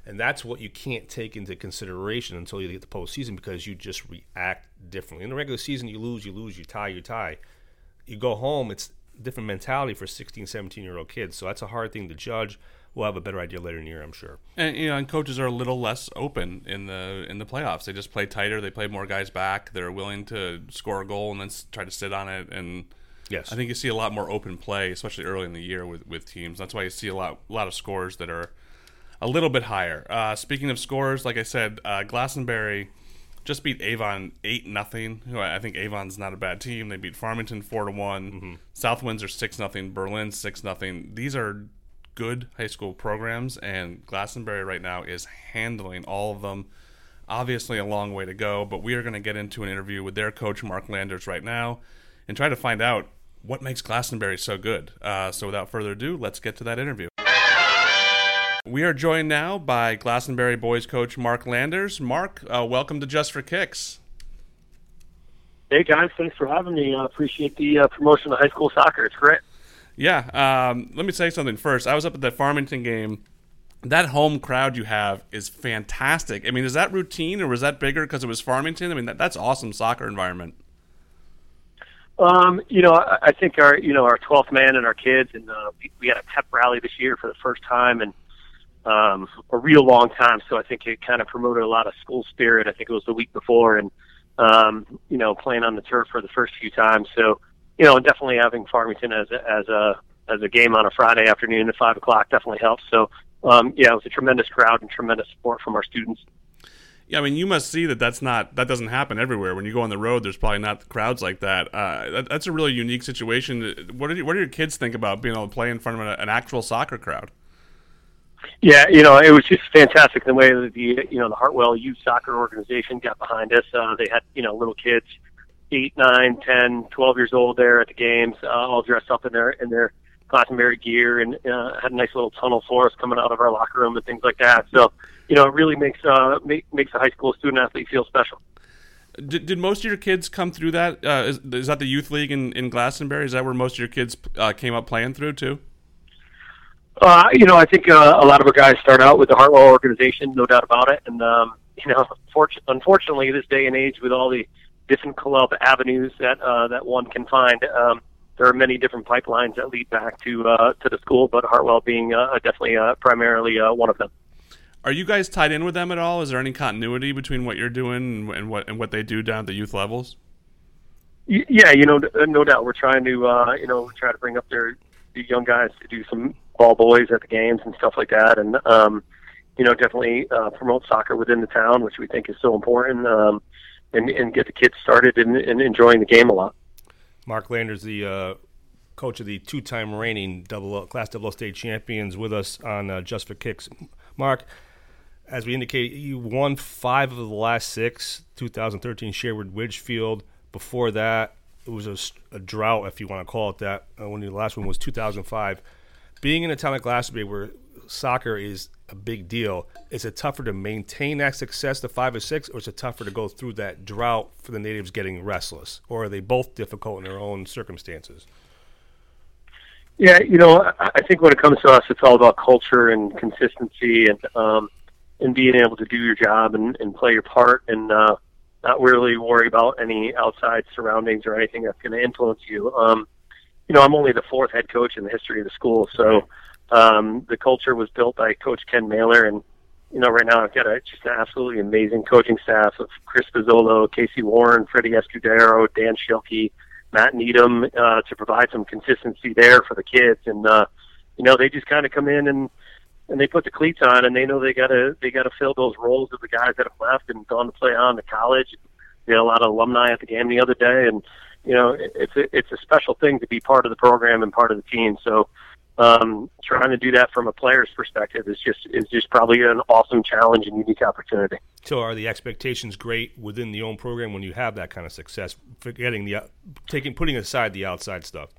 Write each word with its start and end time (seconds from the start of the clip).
And 0.06 0.18
that's 0.18 0.44
what 0.44 0.60
you 0.60 0.70
can't 0.70 1.08
take 1.08 1.36
into 1.36 1.54
consideration 1.54 2.36
until 2.36 2.60
you 2.60 2.68
get 2.68 2.80
the 2.80 2.86
postseason 2.86 3.36
because 3.36 3.66
you 3.66 3.74
just 3.74 4.02
react 4.08 4.68
differently. 4.90 5.24
In 5.24 5.30
the 5.30 5.36
regular 5.36 5.58
season, 5.58 5.88
you 5.88 5.98
lose, 5.98 6.24
you 6.24 6.32
lose, 6.32 6.58
you 6.58 6.64
tie, 6.64 6.88
you 6.88 7.00
tie. 7.00 7.36
You 8.06 8.16
go 8.16 8.34
home, 8.34 8.70
it's 8.70 8.90
different 9.20 9.46
mentality 9.46 9.94
for 9.94 10.06
16, 10.06 10.46
17 10.46 10.82
year 10.82 10.96
old 10.96 11.08
kids. 11.08 11.36
So 11.36 11.46
that's 11.46 11.62
a 11.62 11.68
hard 11.68 11.92
thing 11.92 12.08
to 12.08 12.14
judge. 12.14 12.58
We'll 12.94 13.06
have 13.06 13.16
a 13.16 13.20
better 13.20 13.38
idea 13.38 13.60
later 13.60 13.78
in 13.78 13.84
the 13.84 13.90
year, 13.90 14.02
I'm 14.02 14.10
sure. 14.12 14.38
And 14.56 14.76
you 14.76 14.88
know, 14.88 14.96
and 14.96 15.06
coaches 15.06 15.38
are 15.38 15.46
a 15.46 15.50
little 15.52 15.78
less 15.78 16.08
open 16.16 16.62
in 16.66 16.86
the 16.86 17.24
in 17.28 17.38
the 17.38 17.46
playoffs. 17.46 17.84
They 17.84 17.92
just 17.92 18.10
play 18.10 18.26
tighter. 18.26 18.60
They 18.60 18.70
play 18.70 18.88
more 18.88 19.06
guys 19.06 19.30
back. 19.30 19.72
They're 19.72 19.92
willing 19.92 20.24
to 20.26 20.62
score 20.70 21.02
a 21.02 21.06
goal 21.06 21.30
and 21.30 21.40
then 21.40 21.50
try 21.70 21.84
to 21.84 21.90
sit 21.90 22.12
on 22.12 22.28
it. 22.28 22.48
And 22.50 22.86
Yes. 23.28 23.52
I 23.52 23.54
think 23.54 23.68
you 23.68 23.76
see 23.76 23.86
a 23.86 23.94
lot 23.94 24.12
more 24.12 24.28
open 24.28 24.58
play, 24.58 24.90
especially 24.90 25.24
early 25.24 25.46
in 25.46 25.52
the 25.52 25.62
year 25.62 25.86
with 25.86 26.04
with 26.06 26.24
teams. 26.24 26.58
That's 26.58 26.74
why 26.74 26.82
you 26.82 26.90
see 26.90 27.06
a 27.06 27.14
lot 27.14 27.38
a 27.48 27.52
lot 27.52 27.68
of 27.68 27.74
scores 27.74 28.16
that 28.16 28.28
are 28.28 28.50
a 29.20 29.28
little 29.28 29.50
bit 29.50 29.64
higher. 29.64 30.06
Uh, 30.08 30.34
speaking 30.34 30.70
of 30.70 30.78
scores, 30.78 31.24
like 31.24 31.36
I 31.36 31.42
said, 31.42 31.80
uh, 31.84 32.02
Glastonbury 32.04 32.90
just 33.44 33.62
beat 33.62 33.80
Avon 33.80 34.32
eight 34.44 34.66
nothing. 34.66 35.22
Who 35.30 35.40
I 35.40 35.58
think 35.58 35.76
Avon's 35.76 36.18
not 36.18 36.32
a 36.32 36.36
bad 36.36 36.60
team. 36.60 36.88
They 36.88 36.96
beat 36.96 37.16
Farmington 37.16 37.62
four 37.62 37.84
to 37.84 37.90
one. 37.90 38.58
South 38.72 39.02
Windsor 39.02 39.28
six 39.28 39.58
nothing. 39.58 39.92
Berlin 39.92 40.30
six 40.30 40.62
nothing. 40.62 41.12
These 41.14 41.34
are 41.34 41.66
good 42.14 42.48
high 42.56 42.66
school 42.66 42.92
programs, 42.92 43.56
and 43.58 44.04
Glastonbury 44.06 44.64
right 44.64 44.82
now 44.82 45.02
is 45.02 45.24
handling 45.24 46.04
all 46.04 46.32
of 46.32 46.42
them. 46.42 46.66
Obviously, 47.28 47.78
a 47.78 47.84
long 47.84 48.12
way 48.12 48.24
to 48.24 48.34
go, 48.34 48.64
but 48.64 48.82
we 48.82 48.94
are 48.94 49.02
going 49.02 49.12
to 49.12 49.20
get 49.20 49.36
into 49.36 49.62
an 49.62 49.68
interview 49.68 50.02
with 50.02 50.16
their 50.16 50.32
coach 50.32 50.62
Mark 50.64 50.88
Landers 50.88 51.26
right 51.26 51.44
now 51.44 51.80
and 52.26 52.36
try 52.36 52.48
to 52.48 52.56
find 52.56 52.82
out 52.82 53.06
what 53.42 53.62
makes 53.62 53.80
Glastonbury 53.80 54.36
so 54.36 54.58
good. 54.58 54.92
Uh, 55.00 55.30
so, 55.30 55.46
without 55.46 55.70
further 55.70 55.92
ado, 55.92 56.16
let's 56.16 56.40
get 56.40 56.56
to 56.56 56.64
that 56.64 56.78
interview. 56.78 57.09
We 58.66 58.82
are 58.82 58.92
joined 58.92 59.28
now 59.28 59.58
by 59.58 59.94
Glastonbury 59.94 60.56
boys 60.56 60.86
coach 60.86 61.16
Mark 61.16 61.46
Landers. 61.46 62.00
Mark, 62.00 62.44
uh, 62.48 62.66
welcome 62.68 63.00
to 63.00 63.06
Just 63.06 63.32
for 63.32 63.40
Kicks. 63.40 64.00
Hey 65.70 65.82
guys, 65.82 66.10
thanks 66.18 66.36
for 66.36 66.46
having 66.46 66.74
me. 66.74 66.94
I 66.94 67.06
appreciate 67.06 67.56
the 67.56 67.78
uh, 67.78 67.88
promotion 67.88 68.32
of 68.32 68.38
high 68.38 68.48
school 68.48 68.70
soccer. 68.74 69.04
It's 69.04 69.16
great. 69.16 69.40
Yeah, 69.96 70.28
um, 70.34 70.90
let 70.94 71.06
me 71.06 71.12
say 71.12 71.30
something 71.30 71.56
first. 71.56 71.86
I 71.86 71.94
was 71.94 72.04
up 72.04 72.14
at 72.14 72.20
the 72.20 72.30
Farmington 72.30 72.82
game 72.82 73.24
that 73.82 74.06
home 74.06 74.38
crowd 74.40 74.76
you 74.76 74.84
have 74.84 75.24
is 75.32 75.48
fantastic. 75.48 76.46
I 76.46 76.50
mean, 76.50 76.64
is 76.64 76.74
that 76.74 76.92
routine 76.92 77.40
or 77.40 77.48
was 77.48 77.62
that 77.62 77.80
bigger 77.80 78.04
because 78.04 78.22
it 78.22 78.26
was 78.26 78.40
Farmington? 78.40 78.90
I 78.90 78.94
mean, 78.94 79.06
that, 79.06 79.16
that's 79.16 79.36
awesome 79.36 79.72
soccer 79.72 80.06
environment. 80.06 80.54
Um, 82.18 82.60
you 82.68 82.82
know, 82.82 82.92
I, 82.92 83.18
I 83.22 83.32
think 83.32 83.58
our 83.58 83.78
you 83.78 83.94
know 83.94 84.04
our 84.04 84.18
12th 84.18 84.52
man 84.52 84.76
and 84.76 84.84
our 84.84 84.92
kids, 84.92 85.30
and 85.32 85.48
uh, 85.48 85.70
we, 85.82 85.90
we 85.98 86.08
had 86.08 86.18
a 86.18 86.22
pep 86.24 86.44
rally 86.50 86.78
this 86.78 86.92
year 86.98 87.16
for 87.16 87.28
the 87.28 87.34
first 87.42 87.62
time 87.62 88.02
and 88.02 88.12
um, 88.84 89.28
a 89.50 89.58
real 89.58 89.84
long 89.84 90.10
time. 90.10 90.40
So 90.48 90.56
I 90.56 90.62
think 90.62 90.86
it 90.86 91.00
kind 91.04 91.20
of 91.20 91.26
promoted 91.26 91.62
a 91.62 91.68
lot 91.68 91.86
of 91.86 91.94
school 92.00 92.24
spirit. 92.30 92.66
I 92.66 92.72
think 92.72 92.90
it 92.90 92.92
was 92.92 93.04
the 93.06 93.14
week 93.14 93.32
before, 93.32 93.76
and 93.76 93.90
um, 94.38 94.86
you 95.08 95.18
know, 95.18 95.34
playing 95.34 95.64
on 95.64 95.76
the 95.76 95.82
turf 95.82 96.08
for 96.10 96.22
the 96.22 96.28
first 96.28 96.54
few 96.60 96.70
times. 96.70 97.08
So 97.14 97.40
you 97.78 97.84
know, 97.86 97.98
definitely 97.98 98.36
having 98.36 98.66
Farmington 98.66 99.12
as 99.12 99.30
a, 99.30 99.50
as 99.50 99.68
a 99.68 100.00
as 100.28 100.42
a 100.42 100.48
game 100.48 100.74
on 100.74 100.86
a 100.86 100.90
Friday 100.90 101.28
afternoon 101.28 101.68
at 101.68 101.76
five 101.76 101.96
o'clock 101.96 102.28
definitely 102.30 102.58
helps. 102.60 102.84
So 102.90 103.10
um, 103.42 103.72
yeah, 103.76 103.92
it 103.92 103.94
was 103.94 104.06
a 104.06 104.10
tremendous 104.10 104.48
crowd 104.48 104.82
and 104.82 104.90
tremendous 104.90 105.28
support 105.30 105.60
from 105.62 105.74
our 105.74 105.82
students. 105.82 106.20
Yeah, 107.06 107.18
I 107.18 107.22
mean, 107.22 107.34
you 107.34 107.46
must 107.46 107.70
see 107.72 107.86
that 107.86 107.98
that's 107.98 108.22
not 108.22 108.54
that 108.54 108.68
doesn't 108.68 108.86
happen 108.86 109.18
everywhere. 109.18 109.54
When 109.54 109.64
you 109.64 109.72
go 109.72 109.80
on 109.80 109.90
the 109.90 109.98
road, 109.98 110.22
there's 110.22 110.36
probably 110.36 110.60
not 110.60 110.88
crowds 110.88 111.20
like 111.20 111.40
that. 111.40 111.74
Uh, 111.74 112.10
that 112.10 112.28
that's 112.28 112.46
a 112.46 112.52
really 112.52 112.72
unique 112.72 113.02
situation. 113.02 113.88
What 113.96 114.08
do 114.08 114.16
you, 114.16 114.24
what 114.24 114.34
do 114.34 114.38
your 114.38 114.48
kids 114.48 114.76
think 114.76 114.94
about 114.94 115.20
being 115.20 115.34
able 115.34 115.48
to 115.48 115.52
play 115.52 115.70
in 115.70 115.80
front 115.80 116.00
of 116.00 116.06
an, 116.06 116.20
an 116.20 116.28
actual 116.28 116.62
soccer 116.62 116.98
crowd? 116.98 117.32
Yeah, 118.62 118.86
you 118.90 119.02
know, 119.02 119.18
it 119.18 119.30
was 119.30 119.44
just 119.44 119.62
fantastic 119.72 120.24
the 120.24 120.34
way 120.34 120.52
that 120.52 120.72
the 120.74 121.06
you 121.10 121.18
know 121.18 121.28
the 121.28 121.34
Hartwell 121.34 121.74
Youth 121.74 121.96
Soccer 122.04 122.36
Organization 122.36 122.98
got 122.98 123.18
behind 123.18 123.52
us. 123.52 123.64
Uh, 123.72 123.96
they 123.96 124.06
had 124.12 124.20
you 124.34 124.42
know 124.42 124.54
little 124.54 124.74
kids, 124.74 125.06
eight, 125.72 125.94
nine, 125.96 126.38
ten, 126.44 126.84
twelve 126.90 127.16
years 127.16 127.32
old 127.32 127.56
there 127.56 127.80
at 127.80 127.88
the 127.88 127.94
games, 127.94 128.36
uh, 128.42 128.48
all 128.48 128.82
dressed 128.82 129.10
up 129.10 129.24
in 129.24 129.32
their 129.32 129.50
in 129.50 129.70
their 129.70 129.92
Glastonbury 130.28 130.76
gear, 130.76 131.20
and 131.20 131.34
uh, 131.46 131.80
had 131.80 131.92
a 131.92 131.96
nice 131.96 132.14
little 132.14 132.30
tunnel 132.30 132.62
for 132.68 132.86
us 132.86 132.92
coming 133.00 133.18
out 133.18 133.32
of 133.32 133.40
our 133.40 133.50
locker 133.50 133.80
room 133.80 133.96
and 133.96 134.04
things 134.04 134.20
like 134.22 134.36
that. 134.38 134.66
So 134.74 134.92
you 135.28 135.36
know, 135.36 135.46
it 135.46 135.54
really 135.54 135.76
makes 135.76 136.00
uh 136.04 136.38
make, 136.44 136.66
makes 136.72 136.92
a 136.94 136.98
high 136.98 137.10
school 137.10 137.32
student 137.34 137.62
athlete 137.62 137.88
feel 137.88 138.04
special. 138.04 138.42
Did, 139.26 139.46
did 139.46 139.58
most 139.58 139.78
of 139.78 139.84
your 139.84 139.96
kids 139.96 140.28
come 140.28 140.52
through 140.52 140.70
that? 140.72 141.04
Uh, 141.04 141.24
is, 141.26 141.38
is 141.38 141.66
that 141.66 141.78
the 141.78 141.86
youth 141.86 142.10
league 142.10 142.30
in, 142.30 142.52
in 142.52 142.70
Glastonbury? 142.70 143.24
Is 143.24 143.32
that 143.32 143.44
where 143.44 143.54
most 143.54 143.74
of 143.74 143.78
your 143.78 143.88
kids 143.88 144.16
uh, 144.36 144.52
came 144.52 144.72
up 144.74 144.86
playing 144.86 145.14
through 145.14 145.32
too? 145.32 145.58
Uh, 147.00 147.24
you 147.32 147.46
know, 147.46 147.56
I 147.56 147.64
think 147.64 147.88
uh, 147.88 148.18
a 148.20 148.26
lot 148.26 148.40
of 148.40 148.46
our 148.46 148.52
guys 148.52 148.76
start 148.82 149.00
out 149.00 149.18
with 149.18 149.30
the 149.30 149.34
Hartwell 149.34 149.68
organization, 149.68 150.32
no 150.34 150.44
doubt 150.44 150.64
about 150.64 150.92
it. 150.92 151.00
And 151.06 151.22
um, 151.22 151.54
you 151.76 151.92
know, 151.92 152.04
fortunately, 152.32 152.64
unfortunately, 152.68 153.30
this 153.30 153.46
day 153.48 153.66
and 153.66 153.74
age, 153.74 154.00
with 154.02 154.12
all 154.12 154.28
the 154.28 154.46
different 154.88 155.16
club 155.16 155.50
avenues 155.60 156.12
that 156.18 156.40
uh, 156.42 156.68
that 156.68 156.84
one 156.84 157.06
can 157.06 157.26
find, 157.26 157.64
um, 157.64 158.02
there 158.36 158.46
are 158.46 158.52
many 158.52 158.76
different 158.76 159.06
pipelines 159.06 159.56
that 159.56 159.70
lead 159.70 159.88
back 159.88 160.20
to 160.22 160.46
uh, 160.46 160.72
to 160.74 160.88
the 160.90 160.98
school. 160.98 161.26
But 161.26 161.44
Hartwell 161.44 161.80
being 161.80 162.12
uh, 162.12 162.34
definitely 162.34 162.76
uh, 162.76 162.96
primarily 162.96 163.58
uh, 163.58 163.72
one 163.72 163.88
of 163.88 163.96
them. 163.96 164.10
Are 164.84 164.92
you 164.92 165.04
guys 165.04 165.28
tied 165.28 165.52
in 165.52 165.64
with 165.64 165.74
them 165.74 165.90
at 165.92 165.98
all? 165.98 166.20
Is 166.20 166.30
there 166.30 166.40
any 166.40 166.52
continuity 166.52 167.12
between 167.12 167.44
what 167.44 167.56
you're 167.56 167.70
doing 167.70 168.30
and 168.34 168.50
what 168.50 168.68
and 168.68 168.78
what 168.78 168.90
they 168.90 169.02
do 169.02 169.22
down 169.22 169.40
at 169.40 169.46
the 169.46 169.54
youth 169.54 169.72
levels? 169.72 170.16
Yeah, 171.26 171.70
you 171.70 171.86
know, 171.86 172.00
no 172.26 172.44
doubt. 172.44 172.64
We're 172.64 172.72
trying 172.72 173.04
to, 173.04 173.26
uh, 173.26 173.52
you 173.52 173.68
know, 173.68 173.88
try 173.96 174.10
to 174.10 174.18
bring 174.18 174.36
up 174.36 174.48
their 174.48 174.76
the 175.14 175.24
young 175.28 175.44
guys 175.44 175.70
to 175.80 175.86
do 175.88 176.02
some 176.10 176.34
ball 176.60 176.74
boys 176.74 177.10
at 177.10 177.22
the 177.22 177.26
games 177.26 177.62
and 177.64 177.74
stuff 177.74 177.94
like 177.96 178.10
that, 178.10 178.38
and 178.38 178.58
um, 178.66 179.02
you 179.56 179.64
know, 179.64 179.72
definitely 179.72 180.26
uh, 180.30 180.50
promote 180.50 180.84
soccer 180.86 181.16
within 181.16 181.40
the 181.40 181.46
town, 181.46 181.82
which 181.82 181.98
we 181.98 182.06
think 182.06 182.28
is 182.28 182.36
so 182.40 182.54
important, 182.54 183.06
um, 183.06 183.42
and 183.94 184.10
and 184.10 184.34
get 184.34 184.46
the 184.46 184.52
kids 184.52 184.74
started 184.82 185.16
and, 185.16 185.36
and 185.36 185.60
enjoying 185.60 186.00
the 186.00 186.06
game 186.06 186.28
a 186.28 186.32
lot. 186.34 186.54
Mark 187.26 187.48
Landers, 187.48 187.82
the 187.82 188.04
uh, 188.04 188.34
coach 188.96 189.20
of 189.20 189.26
the 189.26 189.38
two-time 189.38 189.94
reigning 189.94 190.44
double 190.46 190.86
class 190.86 191.08
double 191.08 191.32
state 191.32 191.54
champions, 191.54 192.16
with 192.16 192.32
us 192.32 192.60
on 192.60 192.90
uh, 192.90 193.00
Just 193.00 193.26
for 193.26 193.34
Kicks. 193.34 193.68
Mark, 194.18 194.44
as 195.26 195.46
we 195.46 195.54
indicated, 195.54 195.96
you 195.96 196.18
won 196.18 196.56
five 196.56 197.10
of 197.10 197.16
the 197.16 197.24
last 197.24 197.70
six. 197.70 198.22
2013 198.36 199.12
Sherwood 199.12 199.56
Ridgefield. 199.56 200.24
Before 200.52 200.90
that, 200.90 201.36
it 201.64 201.70
was 201.70 201.86
a, 201.86 201.96
a 202.36 202.38
drought, 202.38 202.86
if 202.86 203.00
you 203.00 203.06
want 203.06 203.26
to 203.26 203.30
call 203.30 203.50
it 203.50 203.58
that. 203.58 203.86
Uh, 204.00 204.08
when 204.08 204.20
the 204.20 204.28
last 204.28 204.56
one 204.56 204.66
was 204.66 204.76
2005. 204.76 205.62
Being 206.20 206.42
in 206.42 206.50
a 206.50 206.56
town 206.56 206.72
like 206.72 206.82
Glastonbury, 206.82 207.24
where 207.24 207.50
soccer 207.86 208.36
is 208.36 208.68
a 208.88 208.94
big 208.94 209.28
deal, 209.28 209.66
is 209.90 210.04
it 210.04 210.16
tougher 210.16 210.44
to 210.44 210.52
maintain 210.52 211.18
that 211.18 211.34
success, 211.34 211.80
the 211.80 211.88
five 211.88 212.14
or 212.14 212.20
six, 212.20 212.48
or 212.48 212.58
is 212.58 212.68
it 212.68 212.76
tougher 212.76 213.04
to 213.04 213.10
go 213.10 213.28
through 213.28 213.54
that 213.54 213.84
drought 213.84 214.30
for 214.42 214.52
the 214.52 214.58
natives 214.58 214.90
getting 214.90 215.22
restless, 215.22 215.80
or 215.88 216.04
are 216.04 216.08
they 216.08 216.20
both 216.20 216.54
difficult 216.54 216.98
in 216.98 217.04
their 217.04 217.18
own 217.18 217.46
circumstances? 217.46 218.26
Yeah, 219.98 220.20
you 220.22 220.38
know, 220.38 220.72
I 220.78 221.02
think 221.02 221.20
when 221.20 221.32
it 221.32 221.40
comes 221.40 221.58
to 221.60 221.72
us, 221.72 221.82
it's 221.90 222.00
all 222.02 222.14
about 222.14 222.36
culture 222.36 222.88
and 222.88 223.16
consistency, 223.18 224.06
and 224.06 224.18
um, 224.34 224.68
and 225.20 225.34
being 225.34 225.54
able 225.54 225.76
to 225.76 225.84
do 225.84 225.98
your 225.98 226.14
job 226.14 226.54
and, 226.54 226.76
and 226.80 226.94
play 226.94 227.12
your 227.12 227.22
part 227.22 227.62
and 227.68 227.92
uh, 227.92 228.16
not 228.64 228.80
really 228.80 229.16
worry 229.18 229.46
about 229.46 229.76
any 229.80 230.14
outside 230.16 230.64
surroundings 230.74 231.26
or 231.26 231.34
anything 231.34 231.62
that's 231.62 231.80
going 231.82 231.92
to 231.92 232.02
influence 232.02 232.40
you. 232.48 232.74
Um, 232.74 233.06
you 233.70 233.74
know, 233.74 233.82
I'm 233.82 233.94
only 233.94 234.10
the 234.10 234.24
fourth 234.28 234.50
head 234.50 234.68
coach 234.68 234.96
in 234.96 235.04
the 235.04 235.10
history 235.10 235.40
of 235.40 235.44
the 235.44 235.52
school, 235.54 235.88
so 235.94 236.26
um, 236.72 237.24
the 237.28 237.36
culture 237.36 237.76
was 237.76 237.88
built 237.90 238.16
by 238.16 238.34
Coach 238.34 238.62
Ken 238.68 238.88
Mailer, 238.88 239.24
and 239.24 239.44
you 239.92 240.00
know, 240.00 240.08
right 240.08 240.26
now 240.26 240.42
I've 240.42 240.52
got 240.52 240.66
a, 240.66 240.80
just 240.80 241.04
an 241.04 241.12
absolutely 241.16 241.60
amazing 241.60 242.02
coaching 242.02 242.36
staff 242.42 242.74
of 242.80 242.88
Chris 243.06 243.26
Pizzolo, 243.32 243.86
Casey 243.92 244.24
Warren, 244.24 244.66
Freddie 244.66 244.90
Escudero, 244.90 245.68
Dan 245.72 245.94
Schilke, 245.94 246.50
Matt 246.92 247.14
Needham, 247.14 247.62
uh, 247.62 248.02
to 248.02 248.16
provide 248.16 248.48
some 248.50 248.64
consistency 248.64 249.34
there 249.34 249.62
for 249.62 249.76
the 249.76 249.84
kids, 249.84 250.18
and 250.26 250.44
uh, 250.48 250.66
you 251.16 251.22
know, 251.22 251.36
they 251.36 251.48
just 251.48 251.66
kind 251.66 251.86
of 251.86 251.92
come 251.92 252.08
in 252.08 252.26
and 252.26 252.50
and 253.08 253.20
they 253.20 253.28
put 253.28 253.44
the 253.44 253.52
cleats 253.52 253.78
on 253.82 254.04
and 254.04 254.16
they 254.16 254.26
know 254.26 254.40
they 254.40 254.52
gotta 254.52 254.96
they 255.00 255.12
gotta 255.12 255.30
fill 255.38 255.54
those 255.54 255.74
roles 255.78 256.08
of 256.12 256.20
the 256.20 256.28
guys 256.28 256.54
that 256.56 256.66
have 256.66 256.80
left 256.80 257.08
and 257.08 257.24
gone 257.28 257.46
to 257.46 257.52
play 257.52 257.70
on 257.70 257.94
to 257.94 258.02
college. 258.02 258.48
We 259.06 259.12
had 259.14 259.20
a 259.20 259.22
lot 259.22 259.42
of 259.42 259.52
alumni 259.52 259.92
at 259.92 260.00
the 260.00 260.06
game 260.06 260.28
the 260.28 260.40
other 260.40 260.54
day, 260.54 260.88
and 260.88 261.04
you 261.44 261.54
know 261.54 261.76
it's 261.78 262.16
a, 262.16 262.36
it's 262.36 262.52
a 262.52 262.56
special 262.58 262.94
thing 262.94 263.18
to 263.20 263.26
be 263.26 263.40
part 263.40 263.66
of 263.66 263.70
the 263.70 263.76
program 263.76 264.22
and 264.22 264.32
part 264.32 264.50
of 264.50 264.56
the 264.56 264.62
team. 264.70 264.96
So 265.02 265.28
um, 265.78 266.28
trying 266.44 266.70
to 266.70 266.76
do 266.76 266.90
that 266.92 267.10
from 267.12 267.26
a 267.26 267.32
player's 267.32 267.70
perspective 267.74 268.28
is 268.28 268.38
just 268.38 268.66
is 268.70 268.84
just 268.90 269.08
probably 269.10 269.42
an 269.42 269.62
awesome 269.68 270.02
challenge 270.02 270.46
and 270.46 270.58
unique 270.58 270.82
opportunity. 270.82 271.36
So, 271.64 271.80
are 271.80 271.94
the 271.94 272.06
expectations 272.06 272.76
great 272.76 273.18
within 273.18 273.52
the 273.52 273.62
own 273.62 273.76
program 273.76 274.12
when 274.12 274.22
you 274.22 274.34
have 274.34 274.54
that 274.56 274.70
kind 274.70 274.86
of 274.86 274.92
success? 274.92 275.36
Forgetting 275.60 276.04
the 276.04 276.24
taking 276.68 276.94
putting 276.94 277.16
aside 277.16 277.54
the 277.54 277.64
outside 277.64 278.04
stuff. 278.04 278.30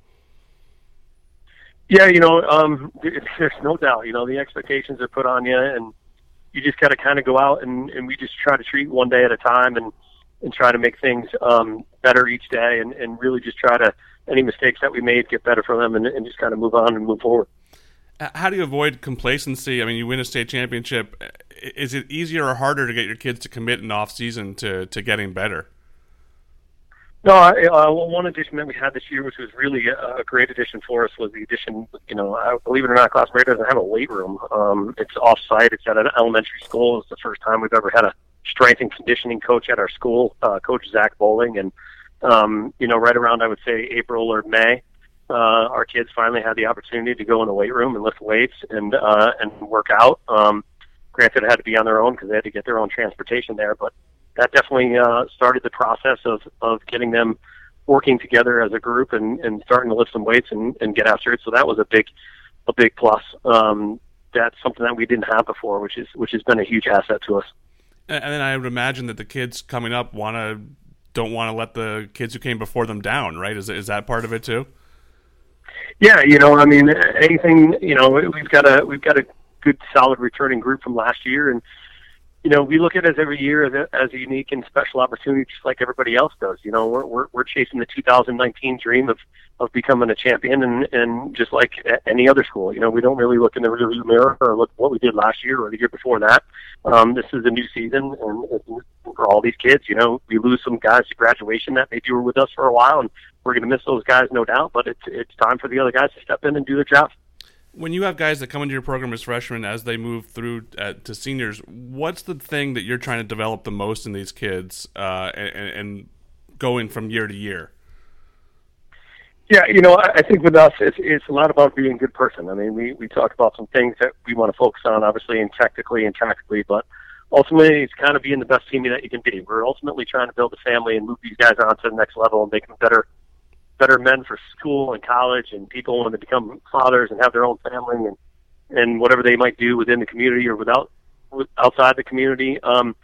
Yeah, 1.88 2.06
you 2.06 2.20
know, 2.20 2.42
um, 2.42 2.92
there's 3.38 3.52
no 3.62 3.76
doubt. 3.76 4.06
You 4.06 4.12
know, 4.12 4.26
the 4.26 4.38
expectations 4.38 5.00
are 5.00 5.08
put 5.08 5.26
on 5.26 5.44
you, 5.44 5.58
and 5.58 5.92
you 6.52 6.62
just 6.62 6.78
got 6.78 6.88
to 6.88 6.96
kind 6.96 7.18
of 7.18 7.24
go 7.24 7.38
out 7.38 7.62
and, 7.62 7.90
and 7.90 8.06
we 8.06 8.16
just 8.16 8.34
try 8.38 8.56
to 8.56 8.62
treat 8.62 8.88
one 8.88 9.08
day 9.08 9.24
at 9.24 9.32
a 9.32 9.36
time 9.36 9.76
and 9.76 9.92
and 10.42 10.52
try 10.52 10.72
to 10.72 10.78
make 10.78 11.00
things 11.00 11.28
um, 11.40 11.84
better 12.02 12.26
each 12.26 12.48
day, 12.50 12.80
and, 12.80 12.92
and 12.92 13.18
really 13.20 13.40
just 13.40 13.58
try 13.58 13.78
to 13.78 13.94
any 14.28 14.42
mistakes 14.42 14.80
that 14.80 14.92
we 14.92 15.00
made 15.00 15.28
get 15.28 15.42
better 15.42 15.62
from 15.62 15.80
them, 15.80 15.94
and, 15.94 16.06
and 16.06 16.26
just 16.26 16.38
kind 16.38 16.52
of 16.52 16.58
move 16.58 16.74
on 16.74 16.94
and 16.94 17.06
move 17.06 17.20
forward. 17.20 17.48
How 18.34 18.50
do 18.50 18.56
you 18.56 18.62
avoid 18.62 19.00
complacency? 19.00 19.82
I 19.82 19.84
mean, 19.84 19.96
you 19.96 20.06
win 20.06 20.20
a 20.20 20.24
state 20.24 20.48
championship. 20.48 21.20
Is 21.76 21.92
it 21.92 22.08
easier 22.10 22.46
or 22.46 22.54
harder 22.54 22.86
to 22.86 22.92
get 22.92 23.06
your 23.06 23.16
kids 23.16 23.40
to 23.40 23.48
commit 23.48 23.80
in 23.80 23.90
off 23.90 24.12
season 24.12 24.54
to 24.56 24.86
to 24.86 25.02
getting 25.02 25.32
better? 25.32 25.68
No, 27.24 27.34
I, 27.34 27.52
uh, 27.66 27.92
one 27.92 28.26
addition 28.26 28.56
that 28.56 28.66
we 28.66 28.74
had 28.74 28.94
this 28.94 29.04
year, 29.08 29.22
which 29.22 29.38
was 29.38 29.48
really 29.54 29.86
a, 29.86 30.16
a 30.16 30.24
great 30.24 30.50
addition 30.50 30.80
for 30.86 31.04
us, 31.04 31.12
was 31.18 31.30
the 31.32 31.42
addition. 31.42 31.86
You 32.08 32.16
know, 32.16 32.34
I, 32.34 32.56
believe 32.64 32.84
it 32.84 32.90
or 32.90 32.94
not, 32.94 33.12
Glastonbury 33.12 33.44
doesn't 33.44 33.66
have 33.66 33.76
a 33.76 33.82
weight 33.82 34.10
room. 34.10 34.38
Um, 34.50 34.94
it's 34.98 35.16
off-site. 35.16 35.72
It's 35.72 35.86
at 35.86 35.96
an 35.96 36.08
elementary 36.16 36.60
school. 36.64 37.00
It's 37.00 37.08
the 37.10 37.16
first 37.22 37.40
time 37.42 37.60
we've 37.60 37.72
ever 37.72 37.90
had 37.94 38.04
a 38.04 38.12
strength 38.46 38.80
and 38.80 38.92
conditioning 38.92 39.40
coach 39.40 39.68
at 39.68 39.78
our 39.78 39.88
school, 39.88 40.36
uh, 40.42 40.60
Coach 40.60 40.86
Zach 40.90 41.16
Bowling. 41.18 41.58
And 41.58 41.72
um, 42.22 42.72
you 42.78 42.86
know, 42.86 42.96
right 42.96 43.16
around 43.16 43.42
I 43.42 43.48
would 43.48 43.60
say 43.64 43.88
April 43.90 44.28
or 44.28 44.42
May, 44.42 44.82
uh, 45.30 45.34
our 45.34 45.84
kids 45.84 46.10
finally 46.14 46.42
had 46.42 46.56
the 46.56 46.66
opportunity 46.66 47.14
to 47.14 47.24
go 47.24 47.42
in 47.42 47.48
the 47.48 47.54
weight 47.54 47.74
room 47.74 47.94
and 47.94 48.04
lift 48.04 48.20
weights 48.20 48.54
and 48.70 48.94
uh, 48.94 49.32
and 49.40 49.52
work 49.60 49.86
out. 49.90 50.20
Um, 50.28 50.64
granted, 51.12 51.44
it 51.44 51.50
had 51.50 51.56
to 51.56 51.62
be 51.62 51.76
on 51.76 51.84
their 51.84 52.02
own 52.02 52.12
because 52.14 52.28
they 52.28 52.34
had 52.34 52.44
to 52.44 52.50
get 52.50 52.64
their 52.64 52.78
own 52.78 52.88
transportation 52.88 53.56
there, 53.56 53.74
but 53.74 53.92
that 54.36 54.52
definitely 54.52 54.96
uh, 54.96 55.24
started 55.34 55.62
the 55.62 55.70
process 55.70 56.18
of 56.24 56.40
of 56.60 56.84
getting 56.86 57.10
them 57.10 57.38
working 57.86 58.18
together 58.18 58.62
as 58.62 58.72
a 58.72 58.78
group 58.78 59.12
and, 59.12 59.40
and 59.40 59.62
starting 59.66 59.90
to 59.90 59.96
lift 59.96 60.12
some 60.12 60.24
weights 60.24 60.48
and, 60.50 60.76
and 60.80 60.94
get 60.94 61.06
after 61.06 61.32
it. 61.32 61.40
So 61.44 61.50
that 61.50 61.66
was 61.66 61.78
a 61.78 61.86
big 61.90 62.06
a 62.68 62.72
big 62.72 62.94
plus. 62.96 63.22
Um, 63.44 64.00
that's 64.32 64.56
something 64.62 64.84
that 64.84 64.96
we 64.96 65.04
didn't 65.04 65.26
have 65.32 65.46
before, 65.46 65.80
which 65.80 65.98
is 65.98 66.08
which 66.14 66.30
has 66.32 66.42
been 66.42 66.60
a 66.60 66.64
huge 66.64 66.86
asset 66.86 67.20
to 67.26 67.36
us. 67.36 67.44
And 68.08 68.22
then 68.22 68.40
I 68.40 68.56
would 68.56 68.66
imagine 68.66 69.06
that 69.06 69.16
the 69.16 69.24
kids 69.24 69.62
coming 69.62 69.92
up 69.92 70.12
want 70.12 70.36
to 70.36 70.60
don't 71.14 71.32
want 71.32 71.48
to 71.48 71.52
let 71.52 71.74
the 71.74 72.08
kids 72.14 72.34
who 72.34 72.40
came 72.40 72.58
before 72.58 72.86
them 72.86 73.00
down, 73.00 73.36
right? 73.36 73.56
Is 73.56 73.68
is 73.68 73.86
that 73.86 74.06
part 74.06 74.24
of 74.24 74.32
it 74.32 74.42
too? 74.42 74.66
Yeah, 76.00 76.22
you 76.22 76.38
know, 76.38 76.58
I 76.58 76.64
mean, 76.64 76.90
anything, 77.20 77.76
you 77.80 77.94
know, 77.94 78.08
we've 78.08 78.48
got 78.48 78.68
a 78.68 78.84
we've 78.84 79.00
got 79.00 79.18
a 79.18 79.26
good 79.60 79.78
solid 79.94 80.18
returning 80.18 80.58
group 80.58 80.82
from 80.82 80.94
last 80.94 81.24
year, 81.24 81.50
and 81.50 81.62
you 82.42 82.50
know, 82.50 82.62
we 82.62 82.78
look 82.78 82.96
at 82.96 83.04
it 83.04 83.18
every 83.18 83.40
year 83.40 83.64
as 83.64 83.72
a, 83.72 83.94
as 83.94 84.12
a 84.12 84.18
unique 84.18 84.50
and 84.50 84.64
special 84.66 85.00
opportunity, 85.00 85.44
just 85.44 85.64
like 85.64 85.80
everybody 85.80 86.16
else 86.16 86.32
does. 86.40 86.58
You 86.62 86.72
know, 86.72 86.88
we're 86.88 87.06
we're, 87.06 87.26
we're 87.32 87.44
chasing 87.44 87.78
the 87.78 87.86
2019 87.86 88.80
dream 88.82 89.08
of 89.08 89.18
of 89.60 89.72
becoming 89.72 90.10
a 90.10 90.14
champion 90.14 90.62
and 90.62 90.88
and 90.92 91.36
just 91.36 91.52
like 91.52 91.74
any 92.06 92.28
other 92.28 92.44
school 92.44 92.72
you 92.72 92.80
know 92.80 92.90
we 92.90 93.00
don't 93.00 93.16
really 93.16 93.38
look 93.38 93.56
in 93.56 93.62
the 93.62 93.68
rearview 93.68 94.04
mirror 94.04 94.36
or 94.40 94.56
look 94.56 94.70
what 94.76 94.90
we 94.90 94.98
did 94.98 95.14
last 95.14 95.44
year 95.44 95.60
or 95.60 95.70
the 95.70 95.78
year 95.78 95.88
before 95.88 96.18
that. 96.18 96.42
Um 96.84 97.14
this 97.14 97.26
is 97.32 97.44
a 97.44 97.50
new 97.50 97.64
season 97.72 98.16
and 98.20 98.82
for 99.04 99.28
all 99.28 99.40
these 99.40 99.56
kids 99.56 99.84
you 99.88 99.94
know 99.94 100.20
we 100.28 100.38
lose 100.38 100.60
some 100.64 100.78
guys 100.78 101.06
to 101.08 101.14
graduation 101.14 101.74
that 101.74 101.88
maybe 101.90 102.10
were 102.10 102.22
with 102.22 102.38
us 102.38 102.50
for 102.54 102.66
a 102.66 102.72
while 102.72 103.00
and 103.00 103.10
we're 103.44 103.52
going 103.52 103.62
to 103.62 103.68
miss 103.68 103.84
those 103.86 104.02
guys 104.04 104.28
no 104.32 104.44
doubt 104.44 104.72
but 104.72 104.86
it's 104.86 105.00
it's 105.06 105.34
time 105.36 105.58
for 105.58 105.68
the 105.68 105.78
other 105.78 105.92
guys 105.92 106.10
to 106.16 106.22
step 106.22 106.44
in 106.44 106.56
and 106.56 106.66
do 106.66 106.74
their 106.74 106.84
job. 106.84 107.10
When 107.74 107.94
you 107.94 108.02
have 108.02 108.18
guys 108.18 108.40
that 108.40 108.48
come 108.48 108.60
into 108.62 108.74
your 108.74 108.82
program 108.82 109.14
as 109.14 109.22
freshmen 109.22 109.64
as 109.64 109.84
they 109.84 109.96
move 109.96 110.26
through 110.26 110.66
uh, 110.76 110.94
to 111.04 111.14
seniors 111.14 111.58
what's 111.66 112.22
the 112.22 112.34
thing 112.34 112.74
that 112.74 112.82
you're 112.82 112.98
trying 112.98 113.18
to 113.18 113.24
develop 113.24 113.64
the 113.64 113.70
most 113.70 114.06
in 114.06 114.12
these 114.12 114.32
kids 114.32 114.88
uh, 114.96 115.30
and, 115.34 115.68
and 115.70 116.08
going 116.58 116.88
from 116.88 117.10
year 117.10 117.26
to 117.26 117.34
year 117.34 117.72
yeah, 119.50 119.62
you 119.68 119.80
know, 119.80 119.96
I 119.96 120.22
think 120.22 120.42
with 120.42 120.56
us, 120.56 120.72
it's, 120.80 120.96
it's 120.98 121.24
a 121.28 121.32
lot 121.32 121.50
about 121.50 121.74
being 121.74 121.92
a 121.92 121.98
good 121.98 122.14
person. 122.14 122.48
I 122.48 122.54
mean, 122.54 122.74
we, 122.74 122.94
we 122.94 123.08
talk 123.08 123.34
about 123.34 123.56
some 123.56 123.66
things 123.68 123.96
that 124.00 124.12
we 124.26 124.34
want 124.34 124.52
to 124.52 124.56
focus 124.56 124.82
on, 124.84 125.02
obviously, 125.04 125.40
and 125.40 125.50
technically 125.60 126.06
and 126.06 126.14
tactically, 126.14 126.62
but 126.62 126.86
ultimately, 127.30 127.82
it's 127.82 127.92
kind 127.94 128.16
of 128.16 128.22
being 128.22 128.38
the 128.38 128.46
best 128.46 128.68
team 128.70 128.84
that 128.84 129.02
you 129.02 129.10
can 129.10 129.20
be. 129.24 129.40
We're 129.40 129.66
ultimately 129.66 130.04
trying 130.04 130.28
to 130.28 130.32
build 130.32 130.52
a 130.54 130.70
family 130.70 130.96
and 130.96 131.06
move 131.06 131.18
these 131.22 131.36
guys 131.36 131.54
on 131.58 131.76
to 131.78 131.90
the 131.90 131.96
next 131.96 132.16
level 132.16 132.42
and 132.42 132.52
make 132.52 132.66
them 132.66 132.76
better, 132.80 133.06
better 133.78 133.98
men 133.98 134.24
for 134.24 134.38
school 134.56 134.94
and 134.94 135.02
college 135.02 135.48
and 135.52 135.68
people 135.68 136.02
when 136.02 136.12
they 136.12 136.18
become 136.18 136.60
fathers 136.70 137.10
and 137.10 137.20
have 137.20 137.32
their 137.32 137.44
own 137.44 137.58
family 137.58 138.06
and, 138.06 138.16
and 138.70 139.00
whatever 139.00 139.22
they 139.22 139.36
might 139.36 139.56
do 139.56 139.76
within 139.76 140.00
the 140.00 140.06
community 140.06 140.46
or 140.48 140.56
without, 140.56 140.90
outside 141.58 141.96
the 141.96 142.04
community. 142.04 142.60
Um, 142.62 142.94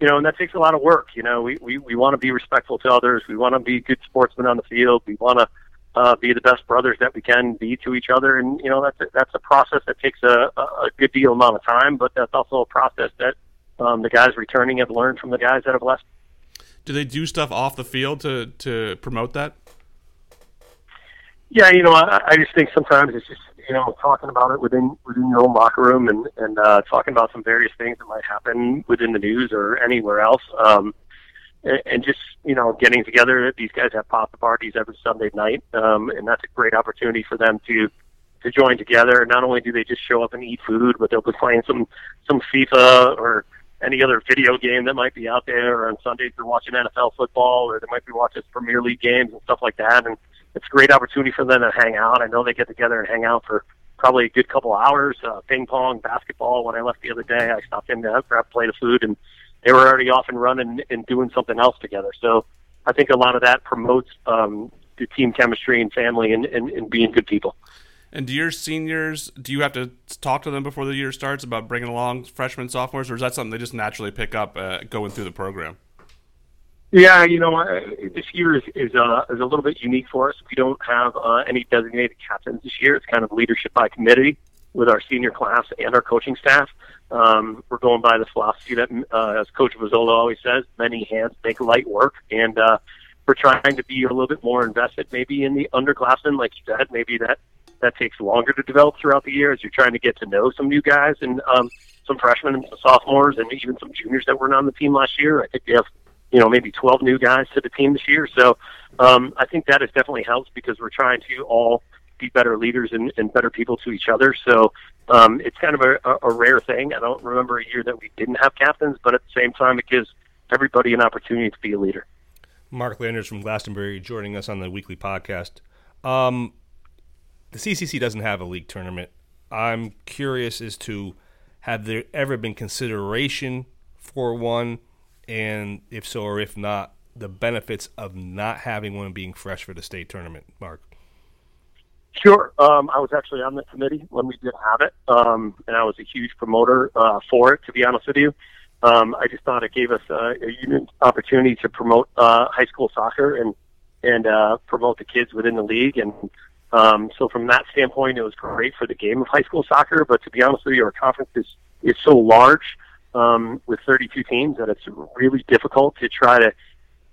you 0.00 0.06
know, 0.08 0.16
and 0.16 0.24
that 0.24 0.38
takes 0.38 0.54
a 0.54 0.58
lot 0.58 0.74
of 0.74 0.80
work. 0.80 1.08
You 1.14 1.22
know, 1.22 1.42
we, 1.42 1.58
we, 1.60 1.78
we 1.78 1.94
want 1.94 2.14
to 2.14 2.18
be 2.18 2.30
respectful 2.30 2.78
to 2.78 2.88
others. 2.88 3.22
We 3.28 3.36
want 3.36 3.54
to 3.54 3.58
be 3.58 3.80
good 3.80 3.98
sportsmen 4.04 4.46
on 4.46 4.56
the 4.56 4.62
field. 4.62 5.02
We 5.04 5.16
want 5.16 5.40
to, 5.40 5.48
uh, 5.94 6.16
be 6.16 6.32
the 6.32 6.40
best 6.40 6.66
brothers 6.66 6.96
that 7.00 7.14
we 7.14 7.20
can 7.20 7.54
be 7.54 7.76
to 7.78 7.94
each 7.94 8.06
other. 8.14 8.38
And 8.38 8.60
you 8.62 8.70
know 8.70 8.82
that's 8.82 9.00
a, 9.00 9.06
that's 9.12 9.30
a 9.34 9.38
process 9.38 9.82
that 9.86 9.98
takes 9.98 10.22
a, 10.22 10.50
a 10.56 10.90
good 10.96 11.12
deal 11.12 11.32
amount 11.32 11.56
of 11.56 11.64
time, 11.64 11.96
but 11.96 12.12
that's 12.14 12.32
also 12.32 12.60
a 12.60 12.66
process 12.66 13.10
that 13.18 13.34
um, 13.78 14.02
the 14.02 14.08
guys 14.08 14.36
returning 14.36 14.78
have 14.78 14.90
learned 14.90 15.18
from 15.18 15.30
the 15.30 15.38
guys 15.38 15.62
that 15.64 15.72
have 15.72 15.82
left. 15.82 16.04
Do 16.84 16.92
they 16.92 17.04
do 17.04 17.26
stuff 17.26 17.50
off 17.50 17.76
the 17.76 17.84
field 17.84 18.20
to 18.20 18.46
to 18.58 18.96
promote 18.96 19.32
that? 19.34 19.56
Yeah, 21.50 21.70
you 21.72 21.82
know, 21.82 21.92
I, 21.92 22.20
I 22.26 22.36
just 22.36 22.54
think 22.54 22.70
sometimes 22.72 23.14
it's 23.14 23.26
just 23.26 23.40
you 23.68 23.74
know 23.74 23.96
talking 24.00 24.28
about 24.28 24.52
it 24.52 24.60
within 24.60 24.96
within 25.04 25.28
your 25.28 25.42
own 25.42 25.54
locker 25.54 25.82
room 25.82 26.08
and 26.08 26.26
and 26.36 26.58
uh, 26.58 26.82
talking 26.82 27.12
about 27.12 27.32
some 27.32 27.42
various 27.42 27.72
things 27.78 27.98
that 27.98 28.06
might 28.06 28.24
happen 28.24 28.84
within 28.86 29.12
the 29.12 29.18
news 29.18 29.50
or 29.52 29.78
anywhere 29.82 30.20
else. 30.20 30.42
Um, 30.64 30.94
and 31.64 32.04
just 32.04 32.18
you 32.44 32.54
know 32.54 32.76
getting 32.80 33.04
together. 33.04 33.52
These 33.56 33.72
guys 33.72 33.90
have 33.92 34.08
pop 34.08 34.38
parties 34.40 34.72
every 34.76 34.96
Sunday 35.02 35.30
night, 35.34 35.62
um, 35.74 36.10
and 36.10 36.26
that's 36.26 36.42
a 36.44 36.54
great 36.54 36.74
opportunity 36.74 37.24
for 37.28 37.36
them 37.36 37.60
to 37.66 37.88
to 38.42 38.50
join 38.50 38.78
together. 38.78 39.26
Not 39.26 39.44
only 39.44 39.60
do 39.60 39.72
they 39.72 39.84
just 39.84 40.00
show 40.06 40.22
up 40.22 40.32
and 40.32 40.42
eat 40.42 40.60
food, 40.66 40.96
but 40.98 41.10
they'll 41.10 41.20
be 41.20 41.32
playing 41.38 41.62
some 41.66 41.86
some 42.28 42.40
FIFA 42.52 43.18
or 43.18 43.44
any 43.82 44.02
other 44.02 44.22
video 44.28 44.58
game 44.58 44.84
that 44.84 44.94
might 44.94 45.14
be 45.14 45.28
out 45.28 45.46
there. 45.46 45.80
Or 45.80 45.88
on 45.88 45.96
Sundays 46.02 46.32
they're 46.36 46.46
watching 46.46 46.74
NFL 46.74 47.14
football, 47.16 47.70
or 47.70 47.80
they 47.80 47.86
might 47.90 48.04
be 48.04 48.12
watching 48.12 48.42
Premier 48.52 48.82
League 48.82 49.00
games 49.00 49.32
and 49.32 49.40
stuff 49.42 49.60
like 49.62 49.76
that. 49.76 50.06
And 50.06 50.16
it's 50.54 50.66
a 50.66 50.70
great 50.70 50.90
opportunity 50.90 51.32
for 51.34 51.44
them 51.44 51.60
to 51.60 51.70
hang 51.74 51.96
out. 51.96 52.22
I 52.22 52.26
know 52.26 52.42
they 52.42 52.54
get 52.54 52.68
together 52.68 53.00
and 53.00 53.08
hang 53.08 53.24
out 53.24 53.44
for 53.46 53.64
probably 53.98 54.24
a 54.24 54.28
good 54.30 54.48
couple 54.48 54.74
hours. 54.74 55.16
Uh, 55.22 55.40
ping 55.46 55.66
pong, 55.66 55.98
basketball. 55.98 56.64
When 56.64 56.74
I 56.74 56.80
left 56.80 57.02
the 57.02 57.10
other 57.10 57.22
day, 57.22 57.50
I 57.50 57.60
stopped 57.66 57.90
in 57.90 58.02
to 58.02 58.24
grab 58.28 58.46
a 58.48 58.52
plate 58.52 58.70
of 58.70 58.74
food 58.76 59.02
and 59.02 59.16
they 59.64 59.72
were 59.72 59.86
already 59.86 60.10
off 60.10 60.26
and 60.28 60.40
running 60.40 60.80
and 60.90 61.06
doing 61.06 61.30
something 61.34 61.58
else 61.58 61.76
together. 61.80 62.10
So 62.20 62.44
I 62.86 62.92
think 62.92 63.10
a 63.10 63.16
lot 63.16 63.34
of 63.34 63.42
that 63.42 63.64
promotes 63.64 64.08
um, 64.26 64.72
the 64.96 65.06
team 65.06 65.32
chemistry 65.32 65.80
and 65.80 65.92
family 65.92 66.32
and, 66.32 66.46
and, 66.46 66.70
and 66.70 66.90
being 66.90 67.12
good 67.12 67.26
people. 67.26 67.56
And 68.12 68.26
do 68.26 68.32
your 68.32 68.50
seniors, 68.50 69.30
do 69.40 69.52
you 69.52 69.62
have 69.62 69.72
to 69.72 69.92
talk 70.20 70.42
to 70.42 70.50
them 70.50 70.64
before 70.64 70.84
the 70.84 70.94
year 70.94 71.12
starts 71.12 71.44
about 71.44 71.68
bringing 71.68 71.88
along 71.88 72.24
freshmen, 72.24 72.68
sophomores, 72.68 73.10
or 73.10 73.14
is 73.14 73.20
that 73.20 73.34
something 73.34 73.50
they 73.50 73.58
just 73.58 73.74
naturally 73.74 74.10
pick 74.10 74.34
up 74.34 74.56
uh, 74.56 74.78
going 74.90 75.12
through 75.12 75.24
the 75.24 75.30
program? 75.30 75.76
Yeah, 76.92 77.22
you 77.22 77.38
know, 77.38 77.54
uh, 77.54 77.80
this 78.16 78.24
year 78.32 78.56
is 78.56 78.64
is, 78.74 78.92
uh, 78.96 79.22
is 79.30 79.38
a 79.38 79.44
little 79.44 79.62
bit 79.62 79.80
unique 79.80 80.06
for 80.10 80.28
us. 80.30 80.34
We 80.50 80.56
don't 80.56 80.80
have 80.84 81.14
uh, 81.14 81.44
any 81.46 81.64
designated 81.70 82.16
captains 82.26 82.62
this 82.64 82.72
year. 82.80 82.96
It's 82.96 83.06
kind 83.06 83.22
of 83.22 83.30
leadership 83.30 83.72
by 83.74 83.88
committee 83.88 84.36
with 84.72 84.88
our 84.88 85.00
senior 85.08 85.30
class 85.30 85.66
and 85.78 85.94
our 85.94 86.02
coaching 86.02 86.36
staff. 86.36 86.68
Um, 87.10 87.64
we're 87.68 87.78
going 87.78 88.00
by 88.00 88.18
the 88.18 88.26
philosophy 88.26 88.76
that, 88.76 88.88
uh, 89.10 89.40
as 89.40 89.50
Coach 89.50 89.74
Vazzola 89.76 90.10
always 90.10 90.38
says, 90.42 90.64
many 90.78 91.04
hands 91.10 91.34
make 91.42 91.60
light 91.60 91.88
work, 91.88 92.14
and 92.30 92.56
uh, 92.58 92.78
we're 93.26 93.34
trying 93.34 93.76
to 93.76 93.84
be 93.84 94.04
a 94.04 94.08
little 94.08 94.28
bit 94.28 94.42
more 94.44 94.64
invested, 94.64 95.08
maybe 95.10 95.44
in 95.44 95.54
the 95.54 95.68
underclassmen, 95.72 96.38
like 96.38 96.52
you 96.56 96.74
said. 96.76 96.88
Maybe 96.90 97.18
that 97.18 97.38
that 97.80 97.96
takes 97.96 98.20
longer 98.20 98.52
to 98.52 98.62
develop 98.62 98.96
throughout 99.00 99.24
the 99.24 99.32
year 99.32 99.52
as 99.52 99.62
you're 99.62 99.72
trying 99.74 99.92
to 99.92 99.98
get 99.98 100.16
to 100.18 100.26
know 100.26 100.50
some 100.50 100.68
new 100.68 100.82
guys 100.82 101.16
and 101.20 101.40
um, 101.54 101.70
some 102.06 102.18
freshmen 102.18 102.54
and 102.54 102.66
some 102.68 102.78
sophomores 102.82 103.38
and 103.38 103.50
even 103.52 103.76
some 103.78 103.90
juniors 103.92 104.24
that 104.26 104.38
weren't 104.38 104.54
on 104.54 104.66
the 104.66 104.72
team 104.72 104.92
last 104.94 105.18
year. 105.18 105.42
I 105.42 105.46
think 105.48 105.64
we 105.66 105.74
have, 105.74 105.86
you 106.30 106.40
know, 106.40 106.48
maybe 106.48 106.70
12 106.70 107.02
new 107.02 107.18
guys 107.18 107.46
to 107.54 107.60
the 107.60 107.70
team 107.70 107.92
this 107.94 108.06
year. 108.06 108.28
So 108.36 108.58
um, 108.98 109.32
I 109.36 109.46
think 109.46 109.66
that 109.66 109.80
has 109.80 109.90
definitely 109.90 110.24
helped 110.24 110.52
because 110.54 110.78
we're 110.78 110.90
trying 110.90 111.20
to 111.28 111.42
all 111.44 111.82
be 112.20 112.28
better 112.28 112.56
leaders 112.56 112.90
and, 112.92 113.12
and 113.16 113.32
better 113.32 113.50
people 113.50 113.76
to 113.78 113.90
each 113.90 114.08
other. 114.12 114.34
So 114.46 114.72
um, 115.08 115.40
it's 115.40 115.56
kind 115.58 115.74
of 115.74 115.80
a, 115.80 116.18
a 116.22 116.32
rare 116.32 116.60
thing. 116.60 116.92
I 116.94 117.00
don't 117.00 117.22
remember 117.22 117.58
a 117.58 117.66
year 117.66 117.82
that 117.84 118.00
we 118.00 118.10
didn't 118.16 118.36
have 118.36 118.54
captains, 118.54 118.96
but 119.02 119.14
at 119.14 119.22
the 119.22 119.40
same 119.40 119.52
time, 119.52 119.78
it 119.78 119.86
gives 119.88 120.08
everybody 120.52 120.94
an 120.94 121.00
opportunity 121.00 121.50
to 121.50 121.58
be 121.60 121.72
a 121.72 121.78
leader. 121.78 122.06
Mark 122.70 123.00
Landers 123.00 123.26
from 123.26 123.40
Glastonbury 123.40 123.98
joining 123.98 124.36
us 124.36 124.48
on 124.48 124.60
the 124.60 124.70
weekly 124.70 124.96
podcast. 124.96 125.60
Um, 126.04 126.52
the 127.50 127.58
CCC 127.58 127.98
doesn't 127.98 128.20
have 128.20 128.40
a 128.40 128.44
league 128.44 128.68
tournament. 128.68 129.10
I'm 129.50 129.94
curious 130.06 130.60
as 130.60 130.76
to 130.78 131.16
have 131.60 131.84
there 131.84 132.04
ever 132.14 132.36
been 132.36 132.54
consideration 132.54 133.66
for 133.96 134.34
one, 134.34 134.78
and 135.26 135.82
if 135.90 136.06
so 136.06 136.22
or 136.22 136.40
if 136.40 136.56
not, 136.56 136.94
the 137.16 137.28
benefits 137.28 137.88
of 137.98 138.14
not 138.14 138.58
having 138.58 138.94
one 138.94 139.12
being 139.12 139.32
fresh 139.32 139.64
for 139.64 139.74
the 139.74 139.82
state 139.82 140.08
tournament, 140.08 140.44
Mark. 140.60 140.89
Sure. 142.12 142.52
Um, 142.58 142.90
I 142.90 142.98
was 142.98 143.10
actually 143.16 143.42
on 143.42 143.54
the 143.54 143.62
committee 143.64 144.04
when 144.10 144.26
we 144.26 144.36
did 144.42 144.52
have 144.70 144.80
it, 144.80 144.94
um, 145.08 145.54
and 145.66 145.76
I 145.76 145.84
was 145.84 145.94
a 145.98 146.02
huge 146.02 146.32
promoter 146.36 146.90
uh, 146.94 147.20
for 147.30 147.54
it. 147.54 147.60
To 147.66 147.72
be 147.72 147.84
honest 147.84 148.06
with 148.06 148.16
you, 148.16 148.34
um, 148.82 149.14
I 149.14 149.26
just 149.28 149.44
thought 149.44 149.62
it 149.62 149.72
gave 149.72 149.90
us 149.90 150.00
uh, 150.10 150.34
a 150.34 150.50
unique 150.60 150.88
opportunity 151.00 151.54
to 151.56 151.68
promote 151.68 152.08
uh, 152.16 152.46
high 152.50 152.66
school 152.66 152.90
soccer 152.94 153.36
and 153.36 153.54
and 154.02 154.26
uh, 154.26 154.56
promote 154.66 154.98
the 154.98 155.04
kids 155.04 155.32
within 155.32 155.56
the 155.56 155.62
league. 155.62 155.98
And 155.98 156.12
um, 156.72 157.10
so, 157.16 157.28
from 157.28 157.46
that 157.48 157.64
standpoint, 157.72 158.18
it 158.18 158.22
was 158.22 158.34
great 158.34 158.74
for 158.78 158.86
the 158.86 158.94
game 158.94 159.20
of 159.22 159.28
high 159.28 159.42
school 159.42 159.64
soccer. 159.68 160.04
But 160.04 160.22
to 160.24 160.30
be 160.30 160.42
honest 160.42 160.64
with 160.64 160.74
you, 160.74 160.84
our 160.84 160.92
conference 160.92 161.30
is 161.34 161.46
is 161.82 161.96
so 162.04 162.16
large 162.16 162.76
um, 163.14 163.60
with 163.66 163.80
32 163.86 164.22
teams 164.24 164.56
that 164.58 164.68
it's 164.68 164.86
really 165.16 165.44
difficult 165.48 165.96
to 166.00 166.08
try 166.08 166.38
to 166.38 166.52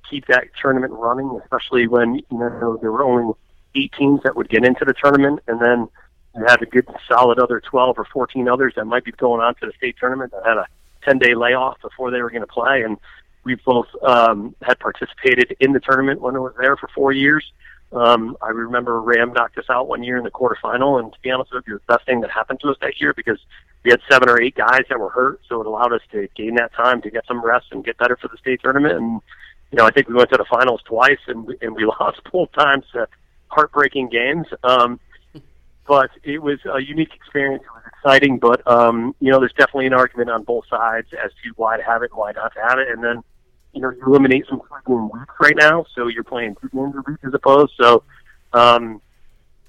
keep 0.09 0.25
that 0.27 0.45
tournament 0.59 0.93
running, 0.93 1.39
especially 1.43 1.87
when 1.87 2.15
you 2.15 2.23
know 2.31 2.77
there 2.81 2.91
were 2.91 3.03
only 3.03 3.33
eight 3.77 3.93
teams 3.97 4.21
that 4.23 4.35
would 4.35 4.49
get 4.49 4.65
into 4.65 4.85
the 4.85 4.93
tournament, 4.93 5.39
and 5.47 5.61
then 5.61 5.87
you 6.35 6.45
had 6.45 6.61
a 6.61 6.65
good 6.65 6.87
solid 7.07 7.39
other 7.39 7.59
12 7.59 7.97
or 7.97 8.05
14 8.05 8.47
others 8.47 8.73
that 8.75 8.85
might 8.85 9.03
be 9.03 9.11
going 9.11 9.41
on 9.41 9.55
to 9.55 9.65
the 9.65 9.73
state 9.77 9.95
tournament 9.99 10.31
that 10.31 10.45
had 10.45 10.57
a 10.57 10.67
10 11.03 11.19
day 11.19 11.33
layoff 11.33 11.81
before 11.81 12.11
they 12.11 12.21
were 12.21 12.29
going 12.29 12.41
to 12.41 12.47
play. 12.47 12.83
And 12.83 12.97
we 13.43 13.55
both 13.55 13.87
um, 14.03 14.55
had 14.61 14.77
participated 14.79 15.55
in 15.59 15.71
the 15.73 15.79
tournament 15.79 16.21
when 16.21 16.35
it 16.35 16.39
was 16.39 16.53
there 16.59 16.75
for 16.75 16.89
four 16.93 17.11
years. 17.11 17.51
Um, 17.93 18.35
I 18.41 18.49
remember 18.49 19.01
Ram 19.01 19.31
knocked 19.31 19.57
us 19.57 19.69
out 19.69 19.87
one 19.87 20.03
year 20.03 20.17
in 20.17 20.25
the 20.25 20.31
quarterfinal, 20.31 20.99
and 20.99 21.13
to 21.13 21.19
be 21.21 21.31
honest 21.31 21.53
with 21.53 21.63
you, 21.67 21.75
the 21.75 21.93
best 21.93 22.05
thing 22.05 22.19
that 22.19 22.29
happened 22.29 22.59
to 22.59 22.69
us 22.69 22.77
that 22.81 22.99
year 22.99 23.13
because 23.13 23.39
we 23.85 23.91
had 23.91 24.01
seven 24.11 24.27
or 24.27 24.41
eight 24.41 24.55
guys 24.55 24.81
that 24.89 24.99
were 24.99 25.09
hurt, 25.09 25.39
so 25.47 25.61
it 25.61 25.67
allowed 25.67 25.93
us 25.93 26.01
to 26.11 26.27
gain 26.35 26.55
that 26.55 26.73
time 26.73 27.01
to 27.01 27.09
get 27.09 27.25
some 27.25 27.41
rest 27.41 27.67
and 27.71 27.85
get 27.85 27.97
better 27.97 28.17
for 28.17 28.27
the 28.27 28.37
state 28.37 28.59
tournament. 28.61 28.97
And 28.97 29.21
you 29.71 29.77
know, 29.77 29.85
I 29.85 29.91
think 29.91 30.09
we 30.09 30.15
went 30.15 30.29
to 30.31 30.37
the 30.37 30.45
finals 30.45 30.81
twice, 30.83 31.19
and 31.27 31.45
we, 31.45 31.57
and 31.61 31.73
we 31.73 31.85
lost 31.99 32.19
both 32.31 32.51
times 32.51 32.83
to 32.91 33.07
heartbreaking 33.49 34.09
games. 34.09 34.47
Um, 34.63 34.99
but 35.87 36.09
it 36.23 36.41
was 36.41 36.59
a 36.65 36.81
unique 36.81 37.13
experience. 37.13 37.63
It 37.63 37.71
was 37.73 37.83
exciting, 37.87 38.39
but 38.39 38.65
um, 38.67 39.15
you 39.19 39.31
know, 39.31 39.39
there's 39.39 39.53
definitely 39.53 39.87
an 39.87 39.93
argument 39.93 40.29
on 40.29 40.43
both 40.43 40.65
sides 40.69 41.07
as 41.13 41.31
to 41.31 41.51
why 41.55 41.77
to 41.77 41.83
have 41.83 42.03
it, 42.03 42.11
why 42.13 42.33
not 42.33 42.53
to 42.55 42.61
have 42.61 42.77
it, 42.77 42.89
and 42.89 43.03
then 43.03 43.23
you 43.77 43.81
know, 43.81 43.91
you 43.91 44.03
eliminate 44.07 44.45
some 44.49 44.61
game 44.87 45.09
weeks 45.13 45.33
right 45.39 45.55
now, 45.55 45.85
so 45.93 46.07
you're 46.07 46.23
playing 46.23 46.55
two 46.59 46.69
games 46.69 46.95
a 46.95 47.09
week 47.09 47.19
as 47.23 47.33
opposed. 47.33 47.73
So, 47.79 48.03
um, 48.53 49.01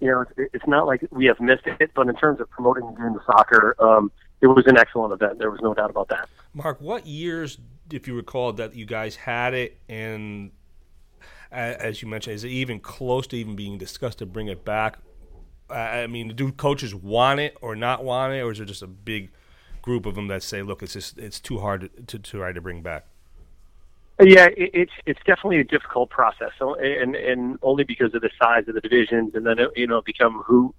you 0.01 0.09
know, 0.09 0.23
it's, 0.23 0.55
it's 0.55 0.67
not 0.67 0.87
like 0.87 1.07
we 1.11 1.27
have 1.27 1.39
missed 1.41 1.67
it, 1.67 1.91
but 1.95 2.09
in 2.09 2.17
terms 2.17 2.41
of 2.41 2.49
promoting 2.49 2.87
the 2.87 2.93
game 2.93 3.15
of 3.15 3.21
soccer, 3.27 3.77
um, 3.79 4.11
it 4.41 4.47
was 4.47 4.65
an 4.67 4.79
excellent 4.79 5.13
event. 5.13 5.39
There 5.39 5.51
was 5.51 5.61
no 5.61 5.75
doubt 5.75 5.91
about 5.91 6.09
that. 6.09 6.29
Mark, 6.55 6.81
what 6.81 7.07
years, 7.07 7.59
if 7.91 8.09
you 8.09 8.15
recall, 8.15 8.53
that 8.55 8.75
you 8.75 8.87
guys 8.87 9.17
had 9.17 9.53
it, 9.53 9.79
and 9.89 10.53
as 11.51 12.03
you 12.03 12.09
mentioned, 12.09 12.35
is 12.35 12.45
it 12.45 12.51
even 12.51 12.81
close 12.81 13.27
to 13.29 13.37
even 13.37 13.57
being 13.57 13.79
discussed 13.79 14.19
to 14.19 14.27
bring 14.27 14.49
it 14.49 14.65
back? 14.65 14.99
I 15.71 16.07
mean, 16.07 16.29
do 16.35 16.51
coaches 16.53 16.95
want 16.95 17.41
it 17.41 17.57
or 17.61 17.77
not 17.77 18.05
want 18.05 18.33
it, 18.33 18.41
or 18.41 18.53
is 18.53 18.59
there 18.59 18.67
just 18.67 18.83
a 18.83 18.87
big 18.87 19.31
group 19.83 20.07
of 20.07 20.15
them 20.15 20.29
that 20.29 20.43
say, 20.43 20.63
"Look, 20.63 20.83
it's 20.83 20.95
just 20.95 21.19
it's 21.19 21.41
too 21.41 21.59
hard 21.59 21.91
to, 22.07 22.19
to 22.19 22.39
try 22.39 22.53
to 22.53 22.61
bring 22.61 22.83
back"? 22.83 23.07
Yeah, 24.21 24.47
it, 24.47 24.71
it's 24.75 24.93
it's 25.07 25.21
definitely 25.27 25.61
a 25.61 25.65
difficult 25.65 26.11
process, 26.11 26.51
so, 26.59 26.75
and 26.75 27.15
and 27.15 27.59
only 27.63 27.85
because 27.85 28.15
of 28.15 28.23
the 28.23 28.31
size 28.41 28.67
of 28.69 28.75
the 28.75 28.81
divisions, 28.81 29.35
and 29.35 29.47
then 29.47 29.59
it, 29.59 29.71
you 29.77 29.87
know 29.87 30.01
become 30.03 30.43
who 30.47 30.75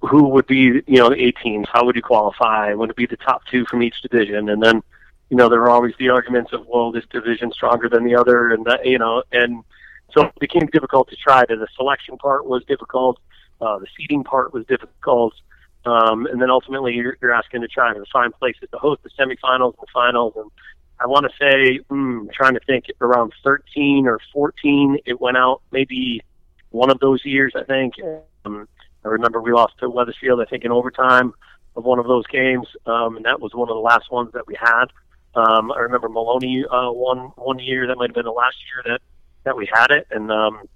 who 0.00 0.28
would 0.28 0.46
be 0.46 0.82
you 0.86 0.98
know 0.98 1.10
the 1.10 1.22
eight 1.22 1.36
teams, 1.42 1.66
how 1.72 1.84
would 1.84 1.96
you 1.96 2.02
qualify? 2.02 2.74
Would 2.74 2.90
it 2.90 2.96
be 2.96 3.06
the 3.06 3.16
top 3.16 3.46
two 3.46 3.64
from 3.64 3.82
each 3.82 4.00
division, 4.02 4.48
and 4.48 4.62
then 4.62 4.82
you 5.30 5.36
know 5.36 5.48
there 5.48 5.62
are 5.62 5.70
always 5.70 5.94
the 5.98 6.10
arguments 6.10 6.52
of 6.52 6.66
well 6.66 6.92
this 6.92 7.04
division's 7.10 7.54
stronger 7.54 7.88
than 7.88 8.04
the 8.04 8.14
other, 8.14 8.50
and 8.50 8.64
that 8.66 8.86
you 8.86 8.98
know 8.98 9.22
and 9.32 9.64
so 10.14 10.24
it 10.24 10.38
became 10.40 10.66
difficult 10.66 11.08
to 11.10 11.16
try. 11.16 11.44
To 11.44 11.56
the 11.56 11.68
selection 11.76 12.16
part 12.18 12.46
was 12.46 12.64
difficult, 12.64 13.18
uh, 13.60 13.78
the 13.78 13.86
seating 13.96 14.24
part 14.24 14.52
was 14.52 14.66
difficult. 14.66 15.34
Um, 15.84 16.26
and 16.26 16.40
then 16.40 16.50
ultimately, 16.50 16.94
you're, 16.94 17.16
you're 17.20 17.32
asking 17.32 17.62
to 17.62 17.68
try 17.68 17.92
to 17.92 18.04
find 18.12 18.32
places 18.34 18.68
to 18.70 18.78
host 18.78 19.02
the 19.02 19.10
semifinals 19.10 19.74
and 19.78 19.88
finals, 19.92 20.34
and 20.36 20.50
I 21.00 21.06
want 21.06 21.26
to 21.26 21.32
say, 21.36 21.80
mm, 21.90 22.30
trying 22.32 22.54
to 22.54 22.60
think, 22.60 22.86
around 23.00 23.32
13 23.42 24.06
or 24.06 24.20
14, 24.32 24.98
it 25.04 25.20
went 25.20 25.36
out 25.36 25.60
maybe 25.72 26.22
one 26.70 26.90
of 26.90 27.00
those 27.00 27.24
years, 27.24 27.52
I 27.56 27.64
think. 27.64 27.94
Um, 28.44 28.68
I 29.04 29.08
remember 29.08 29.40
we 29.40 29.52
lost 29.52 29.74
to 29.80 29.90
Wethersfield, 29.90 30.40
I 30.40 30.44
think, 30.44 30.64
in 30.64 30.70
overtime 30.70 31.32
of 31.74 31.84
one 31.84 31.98
of 31.98 32.06
those 32.06 32.26
games, 32.28 32.68
um, 32.86 33.16
and 33.16 33.24
that 33.24 33.40
was 33.40 33.52
one 33.52 33.68
of 33.68 33.74
the 33.74 33.80
last 33.80 34.12
ones 34.12 34.30
that 34.34 34.46
we 34.46 34.54
had. 34.54 34.86
Um, 35.34 35.72
I 35.72 35.80
remember 35.80 36.08
Maloney 36.08 36.64
uh, 36.70 36.92
one 36.92 37.32
one 37.36 37.58
year. 37.58 37.86
That 37.86 37.96
might 37.96 38.10
have 38.10 38.14
been 38.14 38.26
the 38.26 38.30
last 38.30 38.56
year 38.68 38.92
that 38.92 39.00
that 39.44 39.56
we 39.56 39.68
had 39.72 39.90
it, 39.90 40.06
and 40.10 40.30
um, 40.30 40.68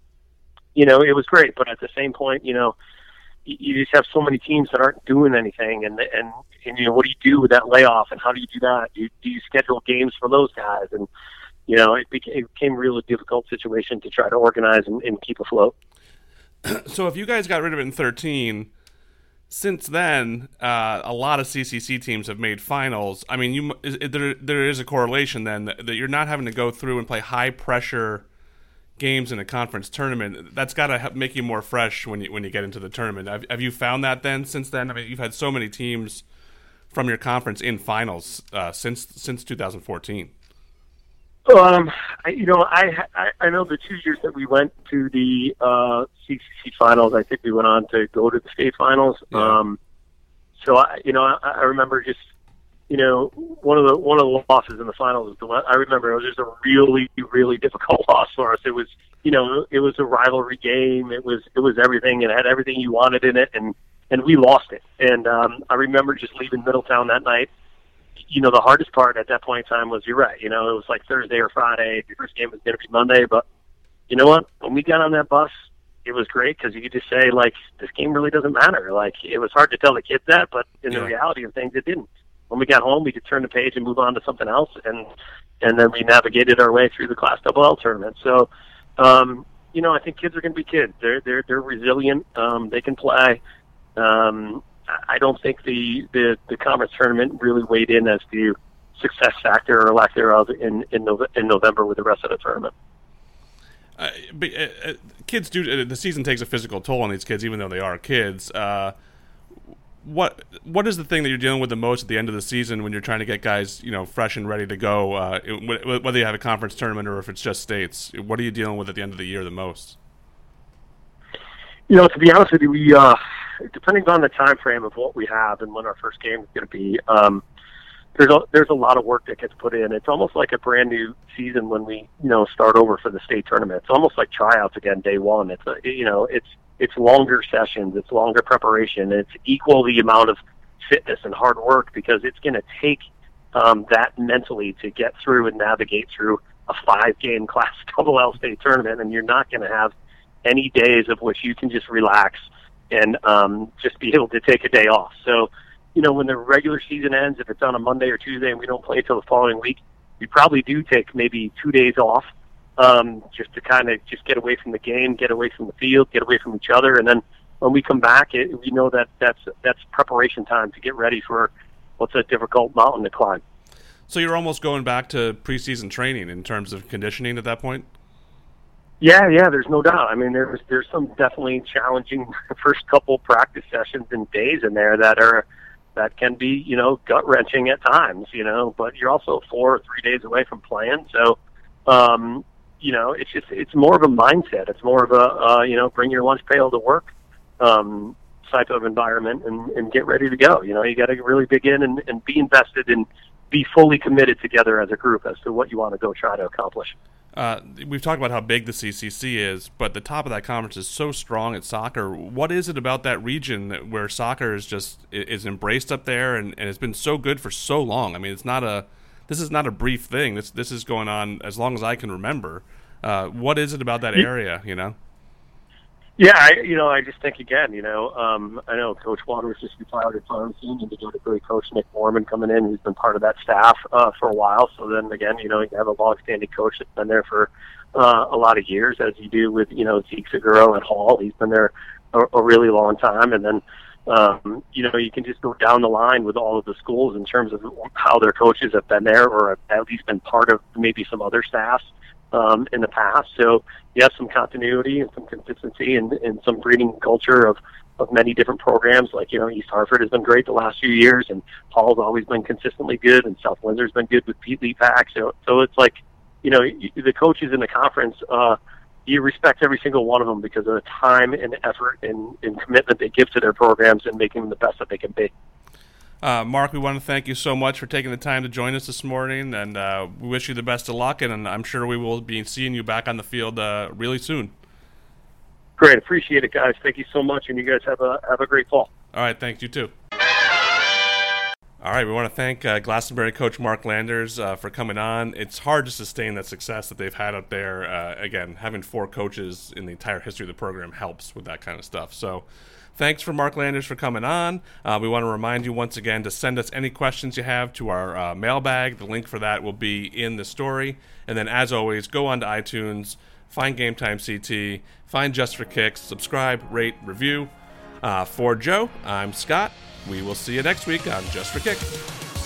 you 0.74 0.86
know, 0.86 1.02
it 1.02 1.12
was 1.12 1.26
great. 1.26 1.54
But 1.56 1.68
at 1.68 1.80
the 1.80 1.88
same 1.96 2.12
point, 2.12 2.44
you 2.44 2.54
know, 2.54 2.76
you 3.44 3.74
just 3.74 3.94
have 3.94 4.04
so 4.12 4.20
many 4.20 4.38
teams 4.38 4.68
that 4.72 4.80
aren't 4.80 5.04
doing 5.04 5.34
anything, 5.34 5.84
and 5.84 5.98
and 6.00 6.32
and 6.64 6.78
you 6.78 6.84
know 6.84 6.92
what 6.92 7.04
do 7.04 7.10
you 7.10 7.32
do 7.32 7.40
with 7.40 7.50
that 7.50 7.68
layoff, 7.68 8.08
and 8.10 8.20
how 8.20 8.32
do 8.32 8.40
you 8.40 8.46
do 8.52 8.60
that? 8.60 8.88
Do 8.94 9.02
you, 9.02 9.08
do 9.22 9.30
you 9.30 9.40
schedule 9.40 9.82
games 9.86 10.14
for 10.18 10.28
those 10.28 10.52
guys? 10.52 10.88
And 10.92 11.08
you 11.66 11.76
know, 11.76 11.94
it 11.94 12.08
became, 12.10 12.34
it 12.36 12.54
became 12.54 12.74
a 12.74 12.78
really 12.78 13.02
difficult 13.08 13.48
situation 13.48 14.00
to 14.00 14.10
try 14.10 14.28
to 14.28 14.36
organize 14.36 14.86
and, 14.86 15.02
and 15.02 15.20
keep 15.22 15.40
afloat. 15.40 15.76
so 16.86 17.06
if 17.06 17.16
you 17.16 17.26
guys 17.26 17.46
got 17.46 17.62
rid 17.62 17.72
of 17.72 17.78
it 17.78 17.82
in 17.82 17.92
thirteen, 17.92 18.70
since 19.48 19.86
then, 19.86 20.48
uh, 20.60 21.02
a 21.04 21.14
lot 21.14 21.38
of 21.38 21.46
CCC 21.46 22.02
teams 22.02 22.26
have 22.26 22.38
made 22.38 22.60
finals. 22.60 23.24
I 23.28 23.36
mean, 23.36 23.54
you 23.54 23.74
is, 23.82 23.98
there 24.10 24.34
there 24.34 24.68
is 24.68 24.80
a 24.80 24.84
correlation 24.84 25.44
then 25.44 25.66
that, 25.66 25.86
that 25.86 25.94
you're 25.94 26.08
not 26.08 26.28
having 26.28 26.46
to 26.46 26.52
go 26.52 26.70
through 26.70 26.98
and 26.98 27.06
play 27.06 27.20
high 27.20 27.50
pressure 27.50 28.26
games 28.98 29.32
in 29.32 29.38
a 29.38 29.44
conference 29.44 29.88
tournament, 29.88 30.54
that's 30.54 30.74
got 30.74 30.88
to 30.88 31.10
make 31.14 31.36
you 31.36 31.42
more 31.42 31.62
fresh 31.62 32.06
when 32.06 32.20
you 32.20 32.32
when 32.32 32.44
you 32.44 32.50
get 32.50 32.64
into 32.64 32.80
the 32.80 32.88
tournament. 32.88 33.28
Have, 33.28 33.44
have, 33.50 33.60
you 33.60 33.70
found 33.70 34.04
that 34.04 34.22
then 34.22 34.44
since 34.44 34.70
then? 34.70 34.90
I 34.90 34.94
mean, 34.94 35.08
you've 35.08 35.18
had 35.18 35.34
so 35.34 35.50
many 35.50 35.68
teams 35.68 36.24
from 36.88 37.08
your 37.08 37.18
conference 37.18 37.60
in 37.60 37.78
finals 37.78 38.42
uh, 38.52 38.72
since 38.72 39.06
since 39.10 39.44
2014. 39.44 40.30
Um, 41.54 41.92
I, 42.24 42.30
you 42.30 42.46
know, 42.46 42.64
I, 42.68 43.04
I 43.14 43.30
I 43.40 43.50
know 43.50 43.64
the 43.64 43.78
two 43.78 43.96
years 44.04 44.18
that 44.22 44.34
we 44.34 44.46
went 44.46 44.72
to 44.90 45.08
the 45.10 45.54
uh, 45.60 46.06
CCC 46.28 46.72
finals, 46.78 47.14
I 47.14 47.22
think 47.22 47.42
we 47.44 47.52
went 47.52 47.68
on 47.68 47.86
to 47.88 48.08
go 48.08 48.30
to 48.30 48.40
the 48.40 48.48
state 48.50 48.74
finals. 48.76 49.16
Yeah. 49.30 49.58
Um, 49.58 49.78
so 50.64 50.76
I, 50.76 50.98
you 51.04 51.12
know, 51.12 51.22
I, 51.22 51.36
I 51.42 51.62
remember 51.62 52.02
just 52.02 52.18
you 52.88 52.96
know, 52.96 53.32
one 53.34 53.78
of 53.78 53.88
the 53.88 53.96
one 53.96 54.20
of 54.20 54.26
the 54.26 54.44
losses 54.48 54.78
in 54.78 54.86
the 54.86 54.92
finals 54.92 55.28
was 55.28 55.36
the 55.40 55.46
I 55.46 55.74
remember 55.74 56.12
it 56.12 56.16
was 56.16 56.24
just 56.24 56.38
a 56.38 56.46
really 56.64 57.10
really 57.32 57.56
difficult 57.56 58.04
loss 58.08 58.28
for 58.34 58.52
us. 58.52 58.60
It 58.64 58.70
was 58.70 58.86
you 59.24 59.32
know 59.32 59.66
it 59.70 59.80
was 59.80 59.94
a 59.98 60.04
rivalry 60.04 60.56
game. 60.56 61.10
It 61.10 61.24
was 61.24 61.42
it 61.54 61.60
was 61.60 61.76
everything. 61.82 62.22
It 62.22 62.30
had 62.30 62.46
everything 62.46 62.76
you 62.78 62.92
wanted 62.92 63.24
in 63.24 63.36
it, 63.36 63.50
and 63.54 63.74
and 64.10 64.22
we 64.22 64.36
lost 64.36 64.70
it. 64.70 64.82
And 65.00 65.26
um, 65.26 65.64
I 65.68 65.74
remember 65.74 66.14
just 66.14 66.34
leaving 66.36 66.64
Middletown 66.64 67.08
that 67.08 67.24
night. 67.24 67.50
You 68.28 68.40
know, 68.40 68.50
the 68.50 68.60
hardest 68.60 68.92
part 68.92 69.16
at 69.16 69.28
that 69.28 69.42
point 69.42 69.66
in 69.66 69.76
time 69.76 69.90
was 69.90 70.04
you're 70.06 70.16
right. 70.16 70.40
You 70.40 70.48
know, 70.48 70.70
it 70.70 70.74
was 70.74 70.84
like 70.88 71.04
Thursday 71.06 71.36
or 71.36 71.48
Friday. 71.48 72.04
The 72.08 72.14
first 72.14 72.36
game 72.36 72.50
was 72.50 72.60
going 72.64 72.76
to 72.76 72.78
be 72.78 72.90
Monday, 72.90 73.24
but 73.24 73.46
you 74.08 74.16
know 74.16 74.26
what? 74.26 74.48
When 74.60 74.74
we 74.74 74.82
got 74.82 75.00
on 75.00 75.12
that 75.12 75.28
bus, 75.28 75.50
it 76.04 76.12
was 76.12 76.26
great 76.28 76.56
because 76.56 76.74
you 76.74 76.82
could 76.82 76.92
just 76.92 77.10
say 77.10 77.30
like 77.32 77.54
this 77.80 77.90
game 77.96 78.12
really 78.12 78.30
doesn't 78.30 78.52
matter. 78.52 78.92
Like 78.92 79.14
it 79.24 79.38
was 79.38 79.50
hard 79.52 79.72
to 79.72 79.76
tell 79.76 79.94
the 79.94 80.02
kids 80.02 80.22
that, 80.28 80.50
but 80.52 80.66
in 80.82 80.92
yeah. 80.92 81.00
the 81.00 81.06
reality 81.06 81.44
of 81.44 81.52
things, 81.52 81.72
it 81.74 81.84
didn't 81.84 82.08
when 82.48 82.60
we 82.60 82.66
got 82.66 82.82
home, 82.82 83.04
we 83.04 83.12
could 83.12 83.24
turn 83.24 83.42
the 83.42 83.48
page 83.48 83.74
and 83.76 83.84
move 83.84 83.98
on 83.98 84.14
to 84.14 84.20
something 84.24 84.48
else, 84.48 84.70
and 84.84 85.06
and 85.62 85.78
then 85.78 85.90
we 85.90 86.00
navigated 86.00 86.60
our 86.60 86.70
way 86.70 86.90
through 86.94 87.08
the 87.08 87.14
Class 87.14 87.38
Double 87.42 87.64
L 87.64 87.76
tournament. 87.76 88.16
So, 88.22 88.48
um, 88.98 89.46
you 89.72 89.82
know, 89.82 89.92
I 89.92 90.00
think 90.00 90.20
kids 90.20 90.36
are 90.36 90.40
going 90.40 90.52
to 90.52 90.56
be 90.56 90.64
kids. 90.64 90.92
They're 91.00 91.20
they're 91.20 91.44
they're 91.46 91.60
resilient. 91.60 92.26
Um, 92.36 92.70
they 92.70 92.80
can 92.80 92.96
play. 92.96 93.40
Um, 93.96 94.62
I 95.08 95.18
don't 95.18 95.40
think 95.42 95.62
the, 95.64 96.06
the 96.12 96.36
the 96.48 96.56
conference 96.56 96.92
tournament 96.98 97.40
really 97.40 97.64
weighed 97.64 97.90
in 97.90 98.06
as 98.06 98.20
the 98.30 98.54
success 99.00 99.34
factor 99.42 99.86
or 99.86 99.92
lack 99.94 100.14
thereof 100.14 100.48
in 100.50 100.84
in, 100.90 101.04
Nove- 101.04 101.26
in 101.34 101.48
November 101.48 101.84
with 101.84 101.96
the 101.96 102.02
rest 102.02 102.24
of 102.24 102.30
the 102.30 102.38
tournament. 102.38 102.74
Uh, 103.98 104.10
but, 104.32 104.50
uh, 104.54 104.92
kids 105.26 105.48
do. 105.48 105.80
Uh, 105.80 105.84
the 105.84 105.96
season 105.96 106.22
takes 106.22 106.40
a 106.40 106.46
physical 106.46 106.80
toll 106.80 107.02
on 107.02 107.10
these 107.10 107.24
kids, 107.24 107.44
even 107.44 107.58
though 107.58 107.68
they 107.68 107.80
are 107.80 107.98
kids. 107.98 108.50
Uh, 108.50 108.92
what 110.06 110.44
what 110.62 110.86
is 110.86 110.96
the 110.96 111.04
thing 111.04 111.24
that 111.24 111.28
you're 111.28 111.36
dealing 111.36 111.60
with 111.60 111.68
the 111.68 111.76
most 111.76 112.02
at 112.02 112.08
the 112.08 112.16
end 112.16 112.28
of 112.28 112.34
the 112.34 112.40
season 112.40 112.84
when 112.84 112.92
you're 112.92 113.00
trying 113.00 113.18
to 113.18 113.24
get 113.24 113.42
guys 113.42 113.82
you 113.82 113.90
know 113.90 114.06
fresh 114.06 114.36
and 114.36 114.48
ready 114.48 114.64
to 114.64 114.76
go 114.76 115.14
uh, 115.14 115.40
whether 116.00 116.18
you 116.18 116.24
have 116.24 116.34
a 116.34 116.38
conference 116.38 116.76
tournament 116.76 117.08
or 117.08 117.18
if 117.18 117.28
it's 117.28 117.42
just 117.42 117.60
states 117.60 118.12
what 118.24 118.38
are 118.38 118.44
you 118.44 118.52
dealing 118.52 118.76
with 118.76 118.88
at 118.88 118.94
the 118.94 119.02
end 119.02 119.10
of 119.10 119.18
the 119.18 119.24
year 119.24 119.42
the 119.42 119.50
most? 119.50 119.98
You 121.88 121.96
know 121.96 122.06
to 122.06 122.18
be 122.20 122.30
honest 122.30 122.52
with 122.52 122.62
you 122.62 122.70
we 122.70 122.94
uh, 122.94 123.16
depending 123.72 124.08
on 124.08 124.20
the 124.20 124.28
time 124.28 124.56
frame 124.58 124.84
of 124.84 124.92
what 124.94 125.16
we 125.16 125.26
have 125.26 125.60
and 125.60 125.74
when 125.74 125.86
our 125.86 125.96
first 126.00 126.22
game 126.22 126.40
is 126.40 126.48
going 126.54 126.66
to 126.66 126.70
be 126.70 127.00
um, 127.08 127.42
there's 128.16 128.30
a 128.30 128.40
there's 128.52 128.70
a 128.70 128.74
lot 128.74 128.96
of 128.96 129.04
work 129.04 129.26
that 129.26 129.38
gets 129.38 129.52
put 129.58 129.74
in. 129.74 129.92
It's 129.92 130.08
almost 130.08 130.34
like 130.34 130.52
a 130.52 130.58
brand 130.58 130.88
new 130.88 131.14
season 131.36 131.68
when 131.68 131.84
we 131.84 132.08
you 132.22 132.28
know 132.28 132.46
start 132.46 132.76
over 132.76 132.96
for 132.96 133.10
the 133.10 133.20
state 133.20 133.44
tournament. 133.46 133.82
It's 133.82 133.90
almost 133.90 134.16
like 134.16 134.30
tryouts 134.30 134.76
again 134.76 135.00
day 135.00 135.18
one. 135.18 135.50
It's 135.50 135.62
a 135.66 135.74
you 135.84 136.04
know 136.04 136.24
it's 136.24 136.46
it's 136.78 136.96
longer 136.96 137.42
sessions, 137.50 137.96
it's 137.96 138.10
longer 138.12 138.42
preparation, 138.42 139.12
it's 139.12 139.30
equal 139.44 139.84
the 139.84 139.98
amount 139.98 140.30
of 140.30 140.36
fitness 140.88 141.18
and 141.24 141.34
hard 141.34 141.58
work 141.58 141.92
because 141.92 142.20
it's 142.24 142.38
going 142.40 142.54
to 142.54 142.62
take 142.80 143.00
um, 143.54 143.86
that 143.90 144.18
mentally 144.18 144.76
to 144.82 144.90
get 144.90 145.14
through 145.22 145.46
and 145.46 145.56
navigate 145.56 146.08
through 146.14 146.38
a 146.68 146.74
five 146.84 147.18
game 147.18 147.46
class 147.52 147.72
double 147.96 148.20
L 148.20 148.34
state 148.36 148.60
tournament, 148.60 149.00
and 149.00 149.12
you're 149.12 149.22
not 149.22 149.50
going 149.50 149.62
to 149.62 149.68
have 149.68 149.92
any 150.44 150.70
days 150.74 151.08
of 151.08 151.20
which 151.20 151.38
you 151.42 151.54
can 151.54 151.70
just 151.70 151.88
relax 151.88 152.38
and 152.90 153.18
um, 153.24 153.72
just 153.82 153.98
be 153.98 154.12
able 154.14 154.28
to 154.28 154.40
take 154.40 154.64
a 154.64 154.68
day 154.68 154.86
off. 154.86 155.12
So, 155.24 155.50
you 155.94 156.02
know, 156.02 156.12
when 156.12 156.26
the 156.26 156.36
regular 156.36 156.80
season 156.88 157.14
ends, 157.14 157.40
if 157.40 157.50
it's 157.50 157.62
on 157.62 157.74
a 157.74 157.78
Monday 157.78 158.10
or 158.10 158.18
Tuesday 158.18 158.50
and 158.50 158.60
we 158.60 158.66
don't 158.66 158.84
play 158.84 159.02
till 159.02 159.20
the 159.20 159.26
following 159.26 159.60
week, 159.60 159.78
we 160.20 160.26
probably 160.26 160.62
do 160.62 160.82
take 160.82 161.14
maybe 161.14 161.52
two 161.62 161.72
days 161.72 161.94
off 161.98 162.24
um, 162.78 163.24
just 163.36 163.52
to 163.54 163.60
kind 163.60 163.90
of 163.90 164.04
just 164.06 164.24
get 164.24 164.36
away 164.36 164.56
from 164.56 164.72
the 164.72 164.78
game, 164.78 165.14
get 165.14 165.30
away 165.30 165.50
from 165.56 165.66
the 165.66 165.72
field, 165.74 166.10
get 166.10 166.22
away 166.22 166.38
from 166.38 166.54
each 166.54 166.70
other, 166.70 166.96
and 166.96 167.06
then 167.06 167.22
when 167.58 167.72
we 167.72 167.82
come 167.82 168.00
back, 168.00 168.34
it, 168.34 168.58
we 168.60 168.70
know 168.70 168.90
that 168.90 169.08
that's 169.18 169.40
that's 169.62 169.78
preparation 169.92 170.44
time 170.44 170.72
to 170.72 170.80
get 170.80 170.94
ready 170.94 171.22
for 171.26 171.50
what's 171.96 172.14
a 172.14 172.22
difficult 172.24 172.74
mountain 172.74 173.04
to 173.04 173.10
climb. 173.10 173.42
So 174.08 174.20
you're 174.20 174.36
almost 174.36 174.62
going 174.62 174.84
back 174.84 175.08
to 175.10 175.36
preseason 175.42 175.90
training 175.90 176.28
in 176.28 176.44
terms 176.44 176.72
of 176.72 176.88
conditioning 176.88 177.38
at 177.38 177.44
that 177.44 177.60
point. 177.60 177.84
Yeah, 179.00 179.28
yeah, 179.28 179.50
there's 179.50 179.68
no 179.68 179.82
doubt. 179.82 180.08
I 180.10 180.14
mean, 180.14 180.32
there's 180.32 180.60
there's 180.68 180.86
some 180.90 181.06
definitely 181.18 181.62
challenging 181.72 182.30
first 182.62 182.86
couple 182.86 183.18
practice 183.18 183.64
sessions 183.70 184.06
and 184.10 184.30
days 184.30 184.60
in 184.62 184.74
there 184.74 184.96
that 184.96 185.18
are 185.18 185.46
that 185.94 186.16
can 186.16 186.34
be 186.34 186.62
you 186.66 186.76
know 186.76 187.00
gut 187.06 187.26
wrenching 187.26 187.68
at 187.68 187.82
times, 187.84 188.28
you 188.32 188.44
know. 188.44 188.74
But 188.76 188.96
you're 188.96 189.10
also 189.10 189.40
four 189.50 189.74
or 189.76 189.78
three 189.80 190.02
days 190.02 190.24
away 190.24 190.44
from 190.44 190.60
playing, 190.60 191.06
so 191.12 191.38
um, 191.86 192.44
you 192.86 192.92
know, 192.92 193.10
it's 193.12 193.32
just 193.32 193.48
it's 193.50 193.74
more 193.74 193.96
of 193.96 194.02
a 194.04 194.06
mindset. 194.06 194.68
It's 194.68 194.84
more 194.84 195.02
of 195.02 195.10
a 195.10 195.16
uh, 195.16 195.62
you 195.64 195.74
know, 195.74 195.90
bring 195.90 196.12
your 196.12 196.22
lunch 196.22 196.40
pail 196.46 196.70
to 196.70 196.78
work 196.78 197.12
um, 197.58 198.14
type 198.48 198.70
of 198.70 198.84
environment 198.84 199.42
and, 199.44 199.70
and 199.70 199.90
get 199.90 200.06
ready 200.06 200.30
to 200.30 200.36
go. 200.36 200.62
You 200.62 200.72
know, 200.72 200.84
you 200.84 200.94
got 200.94 201.06
to 201.06 201.20
really 201.20 201.46
begin 201.46 201.82
and, 201.82 202.00
and 202.06 202.24
be 202.24 202.38
invested 202.38 202.88
and 202.88 203.04
be 203.50 203.66
fully 203.74 203.98
committed 203.98 204.40
together 204.40 204.80
as 204.80 204.92
a 204.92 204.96
group 204.96 205.26
as 205.26 205.34
to 205.40 205.52
what 205.52 205.72
you 205.72 205.78
want 205.78 205.94
to 205.94 205.98
go 205.98 206.14
try 206.14 206.36
to 206.36 206.44
accomplish. 206.44 206.96
Uh, 207.34 207.60
we've 207.88 208.00
talked 208.00 208.18
about 208.18 208.30
how 208.30 208.40
big 208.40 208.66
the 208.66 208.72
CCC 208.72 209.34
is, 209.34 209.68
but 209.76 209.92
the 209.92 210.00
top 210.00 210.24
of 210.24 210.30
that 210.30 210.44
conference 210.44 210.76
is 210.76 210.86
so 210.86 211.10
strong 211.10 211.56
at 211.56 211.64
soccer. 211.64 212.08
What 212.08 212.52
is 212.52 212.68
it 212.68 212.78
about 212.78 213.02
that 213.02 213.20
region 213.20 213.66
that, 213.68 213.88
where 213.88 214.08
soccer 214.08 214.54
is 214.54 214.64
just 214.64 215.00
is 215.10 215.44
embraced 215.44 215.90
up 215.90 216.04
there 216.04 216.36
and, 216.36 216.54
and 216.56 216.68
it's 216.68 216.78
been 216.78 216.94
so 216.94 217.18
good 217.18 217.40
for 217.40 217.50
so 217.50 217.82
long? 217.82 218.14
I 218.14 218.18
mean, 218.18 218.32
it's 218.32 218.44
not 218.44 218.62
a 218.62 218.86
this 219.26 219.40
is 219.40 219.50
not 219.50 219.66
a 219.66 219.70
brief 219.70 220.04
thing. 220.04 220.34
This 220.34 220.50
this 220.50 220.70
is 220.70 220.84
going 220.84 221.08
on 221.08 221.40
as 221.42 221.58
long 221.58 221.74
as 221.74 221.82
I 221.82 221.96
can 221.96 222.10
remember. 222.10 222.62
Uh, 223.06 223.26
what 223.44 223.56
is 223.56 223.72
it 223.72 223.80
about 223.80 224.00
that 224.00 224.14
area? 224.16 224.60
You 224.64 224.74
know. 224.74 224.90
Yeah, 226.18 226.32
I, 226.34 226.50
you 226.70 226.76
know, 226.80 226.88
I 226.88 227.02
just 227.02 227.20
think 227.20 227.38
again, 227.38 227.72
you 227.72 227.82
know, 227.82 228.10
um, 228.24 228.60
I 228.66 228.74
know 228.74 228.94
Coach 228.94 229.20
Waters 229.28 229.58
just 229.60 229.74
retired 229.78 230.16
at 230.16 230.26
Farmington, 230.26 230.78
and 230.80 230.90
you 230.90 230.98
got 230.98 231.14
a 231.14 231.18
great 231.18 231.44
coach 231.50 231.66
Nick 231.72 231.86
Mormon 231.94 232.24
coming 232.24 232.50
in, 232.50 232.64
who's 232.64 232.80
been 232.80 232.94
part 232.94 233.14
of 233.14 233.22
that 233.22 233.36
staff 233.44 233.76
uh, 233.92 234.10
for 234.18 234.28
a 234.28 234.34
while. 234.34 234.70
So 234.76 234.88
then 234.88 235.12
again, 235.12 235.38
you 235.38 235.48
know, 235.48 235.60
you 235.60 235.68
have 235.76 235.86
a 235.86 235.96
long-standing 236.02 236.48
coach 236.56 236.74
that's 236.78 236.90
been 236.96 237.06
there 237.06 237.22
for 237.22 237.50
uh, 237.94 238.24
a 238.36 238.36
lot 238.36 238.58
of 238.58 238.64
years, 238.68 238.96
as 238.98 239.12
you 239.18 239.28
do 239.28 239.52
with 239.52 239.68
you 239.70 239.84
know 239.84 240.02
Zeke 240.10 240.28
Seguro 240.30 240.74
at 240.74 240.82
Hall. 240.82 241.18
He's 241.20 241.34
been 241.34 241.50
there 241.50 241.70
a, 242.12 242.20
a 242.32 242.42
really 242.42 242.70
long 242.70 242.96
time, 242.96 243.32
and 243.32 243.44
then 243.44 243.62
Um, 244.06 244.62
you 244.72 244.82
know, 244.84 244.96
you 244.96 245.10
can 245.10 245.24
just 245.24 245.40
go 245.40 245.52
down 245.54 245.78
the 245.82 245.88
line 245.88 246.22
with 246.24 246.36
all 246.36 246.54
of 246.60 246.64
the 246.64 246.74
schools 246.82 247.16
in 247.16 247.24
terms 247.24 247.52
of 247.52 247.60
how 247.94 248.18
their 248.20 248.32
coaches 248.32 248.70
have 248.72 248.86
been 248.86 249.04
there 249.04 249.26
or 249.28 249.42
have 249.50 249.58
at 249.78 249.82
least 249.90 250.06
been 250.06 250.20
part 250.20 250.48
of 250.54 250.60
maybe 250.76 251.04
some 251.10 251.20
other 251.20 251.42
staffs 251.42 251.84
um, 252.32 252.66
in 252.72 252.80
the 252.80 252.88
past. 252.88 253.28
So 253.40 253.62
you 253.94 254.02
have 254.02 254.12
some 254.16 254.28
continuity 254.28 255.00
and 255.00 255.10
some 255.14 255.26
consistency 255.26 255.96
and, 255.96 256.12
and 256.12 256.40
some 256.44 256.60
breeding 256.60 256.92
culture 257.00 257.46
of 257.46 257.56
of 257.98 258.12
many 258.12 258.34
different 258.34 258.60
programs. 258.60 259.10
Like 259.14 259.32
you 259.32 259.38
know, 259.38 259.48
East 259.48 259.68
Hartford 259.70 260.02
has 260.02 260.10
been 260.10 260.22
great 260.22 260.46
the 260.46 260.52
last 260.52 260.80
few 260.80 260.90
years, 260.90 261.26
and 261.30 261.42
Hall's 261.70 261.98
always 261.98 262.26
been 262.26 262.42
consistently 262.42 262.98
good, 262.98 263.24
and 263.24 263.36
South 263.42 263.58
Windsor's 263.62 263.92
been 263.92 264.06
good 264.06 264.26
with 264.26 264.38
Pete 264.40 264.60
Lepak. 264.60 265.06
So 265.14 265.34
so 265.46 265.60
it's 265.60 265.76
like 265.78 265.94
you 266.42 266.50
know 266.50 266.60
the 266.94 267.12
coaches 267.12 267.52
in 267.52 267.60
the 267.60 267.68
conference. 267.68 268.16
uh 268.28 268.56
you 269.06 269.22
respect 269.22 269.62
every 269.62 269.78
single 269.82 270.04
one 270.04 270.20
of 270.20 270.26
them 270.26 270.40
because 270.40 270.66
of 270.66 270.74
the 270.74 270.82
time 270.82 271.32
and 271.32 271.56
effort 271.62 271.98
and, 272.02 272.36
and 272.42 272.60
commitment 272.60 272.98
they 272.98 273.08
give 273.08 273.30
to 273.30 273.40
their 273.40 273.52
programs 273.52 274.04
and 274.04 274.16
making 274.18 274.42
them 274.42 274.50
the 274.50 274.56
best 274.56 274.78
that 274.80 274.88
they 274.88 274.98
can 274.98 275.12
be. 275.12 275.30
Uh, 276.22 276.44
Mark, 276.44 276.72
we 276.72 276.78
want 276.78 276.98
to 276.98 277.04
thank 277.04 277.28
you 277.28 277.34
so 277.34 277.54
much 277.54 277.78
for 277.78 277.86
taking 277.86 278.10
the 278.10 278.16
time 278.16 278.42
to 278.42 278.48
join 278.48 278.74
us 278.74 278.86
this 278.86 279.04
morning, 279.04 279.52
and 279.52 279.76
uh, 279.76 280.08
we 280.18 280.28
wish 280.28 280.48
you 280.48 280.54
the 280.54 280.62
best 280.62 280.88
of 280.88 280.94
luck. 280.94 281.20
And 281.20 281.46
I'm 281.46 281.62
sure 281.62 281.86
we 281.86 281.96
will 281.96 282.20
be 282.20 282.42
seeing 282.44 282.74
you 282.74 282.82
back 282.82 283.06
on 283.06 283.16
the 283.16 283.22
field 283.22 283.58
uh, 283.58 283.90
really 283.94 284.18
soon. 284.18 284.50
Great, 285.76 285.98
appreciate 285.98 286.42
it, 286.42 286.52
guys. 286.52 286.74
Thank 286.82 286.96
you 286.96 287.04
so 287.12 287.22
much, 287.22 287.46
and 287.48 287.58
you 287.58 287.64
guys 287.64 287.80
have 287.84 288.00
a 288.00 288.18
have 288.28 288.40
a 288.40 288.46
great 288.46 288.68
fall. 288.68 288.88
All 289.12 289.22
right, 289.22 289.38
thanks 289.38 289.62
you 289.62 289.68
too. 289.68 289.90
All 291.82 291.92
right, 291.92 292.06
we 292.06 292.12
want 292.12 292.28
to 292.28 292.34
thank 292.34 292.64
uh, 292.64 292.78
Glastonbury 292.80 293.30
coach 293.30 293.60
Mark 293.60 293.84
Landers 293.84 294.40
uh, 294.40 294.56
for 294.56 294.70
coming 294.70 294.98
on. 294.98 295.34
It's 295.36 295.58
hard 295.58 295.84
to 295.84 295.90
sustain 295.92 296.34
that 296.34 296.46
success 296.46 296.88
that 296.88 296.98
they've 296.98 297.14
had 297.14 297.34
up 297.34 297.50
there. 297.50 297.88
Uh, 297.88 298.16
again, 298.18 298.56
having 298.56 298.82
four 298.82 299.06
coaches 299.06 299.72
in 299.76 299.84
the 299.84 299.92
entire 299.92 300.18
history 300.18 300.44
of 300.44 300.48
the 300.48 300.54
program 300.54 300.92
helps 300.92 301.34
with 301.34 301.44
that 301.44 301.60
kind 301.60 301.78
of 301.78 301.84
stuff. 301.84 302.12
So, 302.12 302.44
thanks 302.96 303.22
for 303.22 303.32
Mark 303.32 303.56
Landers 303.56 303.86
for 303.86 303.94
coming 303.94 304.24
on. 304.24 304.60
Uh, 304.84 304.98
we 305.00 305.08
want 305.08 305.22
to 305.22 305.28
remind 305.28 305.64
you 305.64 305.72
once 305.72 305.96
again 305.96 306.22
to 306.24 306.30
send 306.30 306.58
us 306.58 306.70
any 306.72 306.90
questions 306.90 307.36
you 307.36 307.42
have 307.42 307.72
to 307.74 307.88
our 307.88 308.16
uh, 308.16 308.34
mailbag. 308.34 308.98
The 308.98 309.06
link 309.06 309.28
for 309.28 309.38
that 309.38 309.62
will 309.62 309.72
be 309.72 310.04
in 310.06 310.36
the 310.36 310.44
story. 310.44 310.98
And 311.26 311.36
then, 311.36 311.48
as 311.48 311.72
always, 311.72 312.06
go 312.08 312.26
on 312.26 312.40
to 312.40 312.46
iTunes 312.46 313.16
find 313.48 313.76
Game 313.76 313.94
Time 313.94 314.18
CT, 314.18 314.80
find 315.06 315.32
Just 315.32 315.56
for 315.56 315.64
Kicks, 315.64 316.00
subscribe, 316.00 316.62
rate, 316.70 316.94
review. 317.04 317.48
Uh, 318.02 318.24
for 318.24 318.54
Joe, 318.54 318.90
I'm 319.04 319.32
Scott. 319.32 319.72
We 320.08 320.22
will 320.22 320.34
see 320.34 320.54
you 320.54 320.62
next 320.62 320.86
week 320.86 321.06
on 321.12 321.24
Just 321.30 321.52
for 321.52 321.60
Kicks. 321.60 322.45